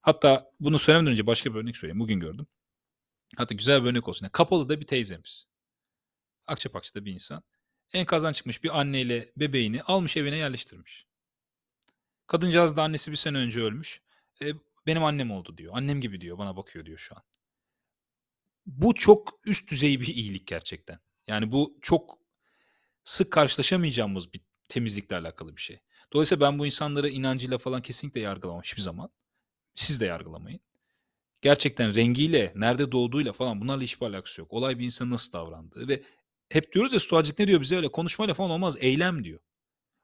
Hatta 0.00 0.50
bunu 0.60 0.78
söylemeden 0.78 1.12
önce 1.12 1.26
başka 1.26 1.54
bir 1.54 1.58
örnek 1.58 1.76
söyleyeyim. 1.76 2.00
Bugün 2.00 2.20
gördüm. 2.20 2.46
Hatta 3.36 3.54
güzel 3.54 3.84
bir 3.84 3.90
örnek 3.90 4.08
olsun. 4.08 4.28
Kapalı'da 4.28 4.80
bir 4.80 4.86
teyzemiz. 4.86 5.46
Akçapakçı'da 6.46 7.04
bir 7.04 7.12
insan. 7.12 7.42
Enkazdan 7.92 8.32
çıkmış 8.32 8.64
bir 8.64 8.80
anneyle 8.80 9.32
bebeğini 9.36 9.82
almış 9.82 10.16
evine 10.16 10.36
yerleştirmiş. 10.36 11.06
Kadıncağız 12.26 12.76
da 12.76 12.82
annesi 12.82 13.10
bir 13.10 13.16
sene 13.16 13.38
önce 13.38 13.60
ölmüş. 13.60 14.00
E, 14.42 14.46
benim 14.86 15.04
annem 15.04 15.30
oldu 15.30 15.58
diyor. 15.58 15.72
Annem 15.76 16.00
gibi 16.00 16.20
diyor. 16.20 16.38
Bana 16.38 16.56
bakıyor 16.56 16.86
diyor 16.86 16.98
şu 16.98 17.16
an. 17.16 17.22
Bu 18.66 18.94
çok 18.94 19.40
üst 19.46 19.70
düzey 19.70 20.00
bir 20.00 20.06
iyilik 20.06 20.46
gerçekten. 20.46 20.98
Yani 21.26 21.52
bu 21.52 21.78
çok 21.82 22.18
sık 23.04 23.32
karşılaşamayacağımız 23.32 24.32
bir 24.32 24.40
temizlikle 24.68 25.16
alakalı 25.16 25.56
bir 25.56 25.62
şey. 25.62 25.80
Dolayısıyla 26.12 26.48
ben 26.48 26.58
bu 26.58 26.66
insanları 26.66 27.08
inancıyla 27.08 27.58
falan 27.58 27.82
kesinlikle 27.82 28.20
yargılamam 28.20 28.62
hiçbir 28.62 28.82
zaman. 28.82 29.10
Siz 29.74 30.00
de 30.00 30.06
yargılamayın. 30.06 30.60
Gerçekten 31.42 31.94
rengiyle, 31.94 32.52
nerede 32.56 32.92
doğduğuyla 32.92 33.32
falan 33.32 33.60
bunlarla 33.60 33.82
hiçbir 33.82 34.06
alakası 34.06 34.40
yok. 34.40 34.52
Olay 34.52 34.78
bir 34.78 34.84
insanın 34.84 35.10
nasıl 35.10 35.32
davrandığı 35.32 35.88
ve 35.88 36.02
hep 36.48 36.72
diyoruz 36.72 36.92
ya 36.92 37.00
stoacılık 37.00 37.38
ne 37.38 37.48
diyor 37.48 37.60
bize 37.60 37.76
öyle 37.76 37.88
konuşmayla 37.88 38.34
falan 38.34 38.50
olmaz 38.50 38.76
eylem 38.80 39.24
diyor. 39.24 39.40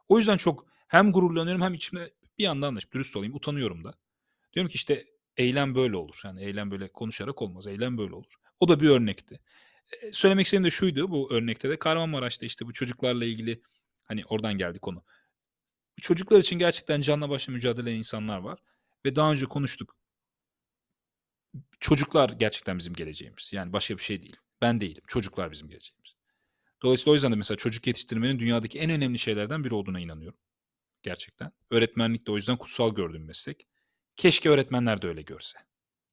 O 0.08 0.18
yüzden 0.18 0.36
çok 0.36 0.66
hem 0.88 1.12
gururlanıyorum 1.12 1.62
hem 1.62 1.74
içimde 1.74 2.14
bir 2.38 2.44
yandan 2.44 2.76
da 2.76 2.80
dürüst 2.92 3.16
olayım 3.16 3.34
utanıyorum 3.34 3.84
da. 3.84 3.94
Diyorum 4.54 4.70
ki 4.70 4.76
işte 4.76 5.06
eylem 5.36 5.74
böyle 5.74 5.96
olur. 5.96 6.20
Yani 6.24 6.44
eylem 6.44 6.70
böyle 6.70 6.92
konuşarak 6.92 7.42
olmaz. 7.42 7.66
Eylem 7.66 7.98
böyle 7.98 8.14
olur. 8.14 8.34
O 8.60 8.68
da 8.68 8.80
bir 8.80 8.88
örnekti. 8.88 9.40
Ee, 9.92 10.12
söylemek 10.12 10.46
istediğim 10.46 10.64
de 10.64 10.70
şuydu 10.70 11.10
bu 11.10 11.32
örnekte 11.32 11.70
de 11.70 11.78
Kahramanmaraş'ta 11.78 12.46
işte 12.46 12.66
bu 12.66 12.72
çocuklarla 12.72 13.24
ilgili 13.24 13.62
hani 14.04 14.24
oradan 14.24 14.58
geldi 14.58 14.78
konu. 14.78 15.04
Çocuklar 16.00 16.38
için 16.38 16.58
gerçekten 16.58 17.00
canla 17.00 17.30
başla 17.30 17.52
mücadele 17.52 17.90
eden 17.90 17.98
insanlar 17.98 18.38
var. 18.38 18.58
Ve 19.06 19.16
daha 19.16 19.32
önce 19.32 19.46
konuştuk. 19.46 19.96
Çocuklar 21.80 22.30
gerçekten 22.30 22.78
bizim 22.78 22.94
geleceğimiz. 22.94 23.52
Yani 23.52 23.72
başka 23.72 23.96
bir 23.96 24.02
şey 24.02 24.22
değil. 24.22 24.36
Ben 24.60 24.80
değilim. 24.80 25.02
Çocuklar 25.06 25.52
bizim 25.52 25.68
geleceğimiz. 25.68 26.14
Dolayısıyla 26.82 27.10
o 27.12 27.14
yüzden 27.14 27.32
de 27.32 27.36
mesela 27.36 27.56
çocuk 27.56 27.86
yetiştirmenin 27.86 28.38
dünyadaki 28.38 28.78
en 28.78 28.90
önemli 28.90 29.18
şeylerden 29.18 29.64
biri 29.64 29.74
olduğuna 29.74 30.00
inanıyorum. 30.00 30.38
Gerçekten. 31.02 31.52
Öğretmenlik 31.70 32.26
de 32.26 32.32
o 32.32 32.36
yüzden 32.36 32.56
kutsal 32.56 32.94
gördüğüm 32.94 33.24
meslek. 33.24 33.66
Keşke 34.16 34.50
öğretmenler 34.50 35.02
de 35.02 35.08
öyle 35.08 35.22
görse. 35.22 35.58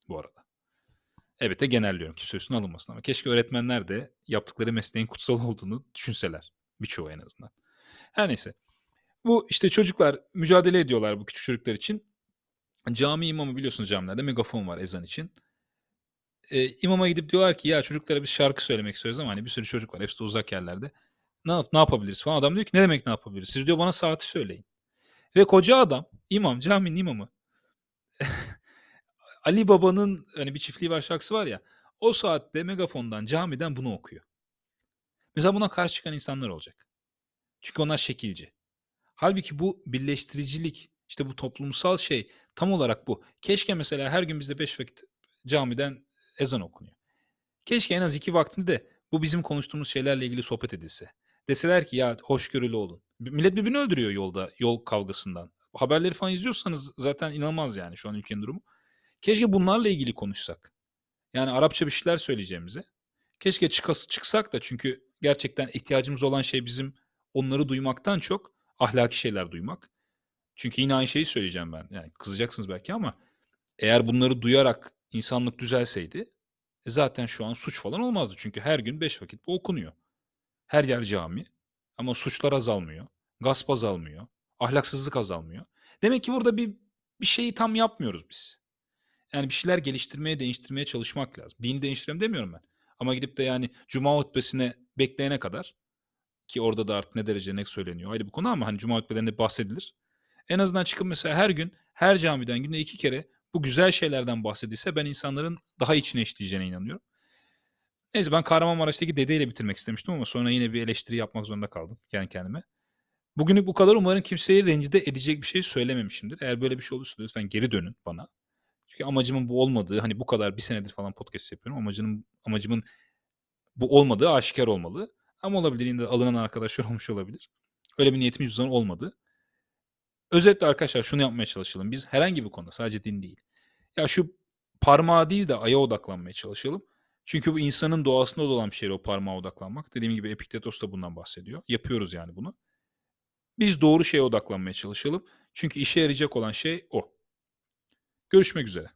Bu 0.07 0.19
arada. 0.19 0.46
Evet 1.39 1.59
de 1.59 1.65
genelliyorum 1.65 2.15
ki 2.15 2.27
sözünün 2.27 2.59
alınmasın 2.59 2.93
ama 2.93 3.01
keşke 3.01 3.29
öğretmenler 3.29 3.87
de 3.87 4.11
yaptıkları 4.27 4.73
mesleğin 4.73 5.07
kutsal 5.07 5.45
olduğunu 5.45 5.85
düşünseler. 5.95 6.53
Birçoğu 6.81 7.11
en 7.11 7.19
azından. 7.19 7.49
Her 8.11 8.27
neyse. 8.29 8.53
Bu 9.25 9.47
işte 9.49 9.69
çocuklar 9.69 10.19
mücadele 10.33 10.79
ediyorlar 10.79 11.19
bu 11.19 11.25
küçük 11.25 11.43
çocuklar 11.43 11.73
için. 11.73 12.03
Cami 12.91 13.27
imamı 13.27 13.57
biliyorsunuz 13.57 13.89
camilerde 13.89 14.21
megafon 14.21 14.67
var 14.67 14.77
ezan 14.77 15.03
için. 15.03 15.31
Ee, 16.51 16.67
imama 16.67 17.07
gidip 17.07 17.29
diyorlar 17.31 17.57
ki 17.57 17.69
ya 17.69 17.81
çocuklara 17.81 18.21
bir 18.21 18.27
şarkı 18.27 18.65
söylemek 18.65 18.95
istiyoruz 18.95 19.19
ama 19.19 19.31
hani 19.31 19.45
bir 19.45 19.49
sürü 19.49 19.65
çocuk 19.65 19.93
var. 19.93 20.01
Hepsi 20.01 20.19
de 20.19 20.23
uzak 20.23 20.51
yerlerde. 20.51 20.91
Ne, 21.45 21.51
yap- 21.51 21.73
ne 21.73 21.79
yapabiliriz 21.79 22.23
falan. 22.23 22.37
Adam 22.37 22.55
diyor 22.55 22.65
ki 22.65 22.71
ne 22.77 22.81
demek 22.81 23.05
ne 23.05 23.09
yapabiliriz? 23.11 23.49
Siz 23.49 23.67
diyor 23.67 23.77
bana 23.77 23.91
saati 23.91 24.27
söyleyin. 24.27 24.65
Ve 25.35 25.43
koca 25.45 25.77
adam 25.77 26.05
imam 26.29 26.59
caminin 26.59 26.95
imamı 26.95 27.29
Ali 29.47 29.67
Baba'nın 29.67 30.27
hani 30.35 30.53
bir 30.53 30.59
çiftliği 30.59 30.91
var 30.91 31.01
şarkısı 31.01 31.33
var 31.33 31.45
ya. 31.45 31.61
O 31.99 32.13
saatte 32.13 32.63
megafondan 32.63 33.25
camiden 33.25 33.75
bunu 33.75 33.93
okuyor. 33.93 34.23
Mesela 35.35 35.55
buna 35.55 35.69
karşı 35.69 35.95
çıkan 35.95 36.13
insanlar 36.13 36.49
olacak. 36.49 36.87
Çünkü 37.61 37.81
onlar 37.81 37.97
şekilci. 37.97 38.53
Halbuki 39.15 39.59
bu 39.59 39.83
birleştiricilik, 39.85 40.91
işte 41.09 41.25
bu 41.25 41.35
toplumsal 41.35 41.97
şey 41.97 42.31
tam 42.55 42.71
olarak 42.71 43.07
bu. 43.07 43.23
Keşke 43.41 43.73
mesela 43.73 44.09
her 44.09 44.23
gün 44.23 44.39
bizde 44.39 44.59
beş 44.59 44.79
vakit 44.79 45.03
camiden 45.47 46.05
ezan 46.39 46.61
okunuyor. 46.61 46.95
Keşke 47.65 47.95
en 47.95 48.01
az 48.01 48.15
iki 48.15 48.33
vaktinde 48.33 48.67
de 48.67 48.89
bu 49.11 49.21
bizim 49.21 49.41
konuştuğumuz 49.41 49.87
şeylerle 49.87 50.25
ilgili 50.25 50.43
sohbet 50.43 50.73
edilse. 50.73 51.11
Deseler 51.49 51.87
ki 51.87 51.97
ya 51.97 52.17
hoşgörülü 52.23 52.75
olun. 52.75 53.01
Millet 53.19 53.55
birbirini 53.55 53.77
öldürüyor 53.77 54.11
yolda, 54.11 54.51
yol 54.59 54.85
kavgasından. 54.85 55.51
Haberleri 55.73 56.13
falan 56.13 56.33
izliyorsanız 56.33 56.93
zaten 56.97 57.33
inanılmaz 57.33 57.77
yani 57.77 57.97
şu 57.97 58.09
an 58.09 58.15
ülkenin 58.15 58.41
durumu. 58.41 58.61
Keşke 59.21 59.53
bunlarla 59.53 59.89
ilgili 59.89 60.13
konuşsak. 60.13 60.73
Yani 61.33 61.51
Arapça 61.51 61.85
bir 61.85 61.91
şeyler 61.91 62.17
söyleyeceğimize. 62.17 62.83
Keşke 63.39 63.69
çıkası 63.69 64.07
çıksak 64.07 64.53
da 64.53 64.59
çünkü 64.61 65.03
gerçekten 65.21 65.69
ihtiyacımız 65.73 66.23
olan 66.23 66.41
şey 66.41 66.65
bizim 66.65 66.93
onları 67.33 67.69
duymaktan 67.69 68.19
çok 68.19 68.53
ahlaki 68.79 69.19
şeyler 69.19 69.51
duymak. 69.51 69.91
Çünkü 70.55 70.81
yine 70.81 70.95
aynı 70.95 71.07
şeyi 71.07 71.25
söyleyeceğim 71.25 71.73
ben. 71.73 71.87
Yani 71.91 72.11
kızacaksınız 72.19 72.69
belki 72.69 72.93
ama 72.93 73.17
eğer 73.79 74.07
bunları 74.07 74.41
duyarak 74.41 74.93
insanlık 75.11 75.59
düzelseydi 75.59 76.31
E, 76.85 76.89
zaten 76.89 77.25
şu 77.25 77.45
an 77.45 77.53
suç 77.53 77.79
falan 77.79 78.01
olmazdı. 78.01 78.35
Çünkü 78.37 78.61
her 78.61 78.79
gün 78.79 79.01
5 79.01 79.21
vakit 79.21 79.47
bu 79.47 79.55
okunuyor. 79.55 79.93
Her 80.67 80.83
yer 80.83 81.03
cami 81.03 81.45
ama 81.97 82.13
suçlar 82.13 82.53
azalmıyor. 82.53 83.07
Gasp 83.41 83.69
azalmıyor. 83.69 84.27
Ahlaksızlık 84.59 85.15
azalmıyor. 85.17 85.65
Demek 86.03 86.23
ki 86.23 86.31
burada 86.33 86.57
bir 86.57 86.73
bir 87.21 87.25
şeyi 87.25 87.53
tam 87.53 87.75
yapmıyoruz 87.75 88.29
biz. 88.29 88.59
Yani 89.33 89.49
bir 89.49 89.53
şeyler 89.53 89.77
geliştirmeye, 89.77 90.39
değiştirmeye 90.39 90.85
çalışmak 90.85 91.39
lazım. 91.39 91.59
Dini 91.61 91.81
değiştirelim 91.81 92.19
demiyorum 92.19 92.53
ben. 92.53 92.61
Ama 92.99 93.15
gidip 93.15 93.37
de 93.37 93.43
yani 93.43 93.69
cuma 93.87 94.17
hutbesine 94.17 94.73
bekleyene 94.97 95.39
kadar 95.39 95.75
ki 96.47 96.61
orada 96.61 96.87
da 96.87 96.95
artık 96.95 97.15
ne 97.15 97.27
derece 97.27 97.55
ne 97.55 97.65
söyleniyor 97.65 98.11
ayrı 98.11 98.25
bir 98.25 98.31
konu 98.31 98.49
ama 98.49 98.67
hani 98.67 98.77
cuma 98.77 98.97
hutbelerinde 98.97 99.37
bahsedilir. 99.37 99.95
En 100.49 100.59
azından 100.59 100.83
çıkıp 100.83 101.07
mesela 101.07 101.35
her 101.35 101.49
gün 101.49 101.73
her 101.93 102.17
camiden 102.17 102.59
günde 102.59 102.79
iki 102.79 102.97
kere 102.97 103.27
bu 103.53 103.61
güzel 103.63 103.91
şeylerden 103.91 104.43
bahsedilse 104.43 104.95
ben 104.95 105.05
insanların 105.05 105.57
daha 105.79 105.95
içine 105.95 106.21
işleyeceğine 106.21 106.67
inanıyorum. 106.67 107.01
Neyse 108.13 108.31
ben 108.31 108.43
Kahramanmaraş'taki 108.43 109.15
dedeyle 109.17 109.49
bitirmek 109.49 109.77
istemiştim 109.77 110.13
ama 110.13 110.25
sonra 110.25 110.51
yine 110.51 110.73
bir 110.73 110.83
eleştiri 110.83 111.15
yapmak 111.15 111.47
zorunda 111.47 111.67
kaldım 111.67 111.97
kendi 112.09 112.29
kendime. 112.29 112.63
Bugünlük 113.37 113.67
bu 113.67 113.73
kadar. 113.73 113.95
Umarım 113.95 114.21
kimseyi 114.21 114.65
rencide 114.65 114.99
edecek 114.99 115.41
bir 115.41 115.47
şey 115.47 115.63
söylememişimdir. 115.63 116.41
Eğer 116.41 116.61
böyle 116.61 116.77
bir 116.77 116.83
şey 116.83 116.95
olursa 116.97 117.15
lütfen 117.23 117.49
geri 117.49 117.71
dönün 117.71 117.95
bana. 118.05 118.27
Çünkü 118.87 119.03
amacımın 119.03 119.49
bu 119.49 119.61
olmadığı, 119.61 119.99
hani 119.99 120.19
bu 120.19 120.25
kadar 120.25 120.57
bir 120.57 120.61
senedir 120.61 120.89
falan 120.89 121.13
podcast 121.13 121.51
yapıyorum. 121.51 121.77
Amacının, 121.81 122.25
amacımın 122.45 122.83
bu 123.75 123.97
olmadığı 123.97 124.29
aşikar 124.29 124.67
olmalı. 124.67 125.13
Ama 125.41 125.59
olabildiğinde 125.59 126.05
alınan 126.07 126.33
arkadaşlar 126.33 126.85
olmuş 126.89 127.09
olabilir. 127.09 127.49
Öyle 127.97 128.13
bir 128.13 128.19
niyetim 128.19 128.45
hiçbir 128.45 128.55
zaman 128.55 128.71
olmadı. 128.71 129.17
Özetle 130.31 130.67
arkadaşlar 130.67 131.03
şunu 131.03 131.21
yapmaya 131.21 131.45
çalışalım. 131.45 131.91
Biz 131.91 132.07
herhangi 132.07 132.45
bir 132.45 132.49
konuda 132.49 132.71
sadece 132.71 133.03
din 133.03 133.21
değil. 133.21 133.41
Ya 133.97 134.07
şu 134.07 134.35
parmağı 134.81 135.29
değil 135.29 135.47
de 135.47 135.55
aya 135.55 135.77
odaklanmaya 135.77 136.33
çalışalım. 136.33 136.85
Çünkü 137.25 137.53
bu 137.53 137.59
insanın 137.59 138.05
doğasında 138.05 138.45
olan 138.45 138.71
bir 138.71 138.75
şey 138.75 138.91
o 138.91 139.01
parmağa 139.01 139.37
odaklanmak. 139.37 139.95
Dediğim 139.95 140.15
gibi 140.15 140.31
Epiktetos 140.31 140.81
da 140.81 140.91
bundan 140.91 141.15
bahsediyor. 141.15 141.61
Yapıyoruz 141.67 142.13
yani 142.13 142.35
bunu. 142.35 142.55
Biz 143.59 143.81
doğru 143.81 144.03
şeye 144.03 144.21
odaklanmaya 144.21 144.73
çalışalım. 144.73 145.25
Çünkü 145.53 145.79
işe 145.79 145.99
yarayacak 145.99 146.35
olan 146.35 146.51
şey 146.51 146.87
o. 146.89 147.16
Görüşmek 148.29 148.67
üzere. 148.67 148.87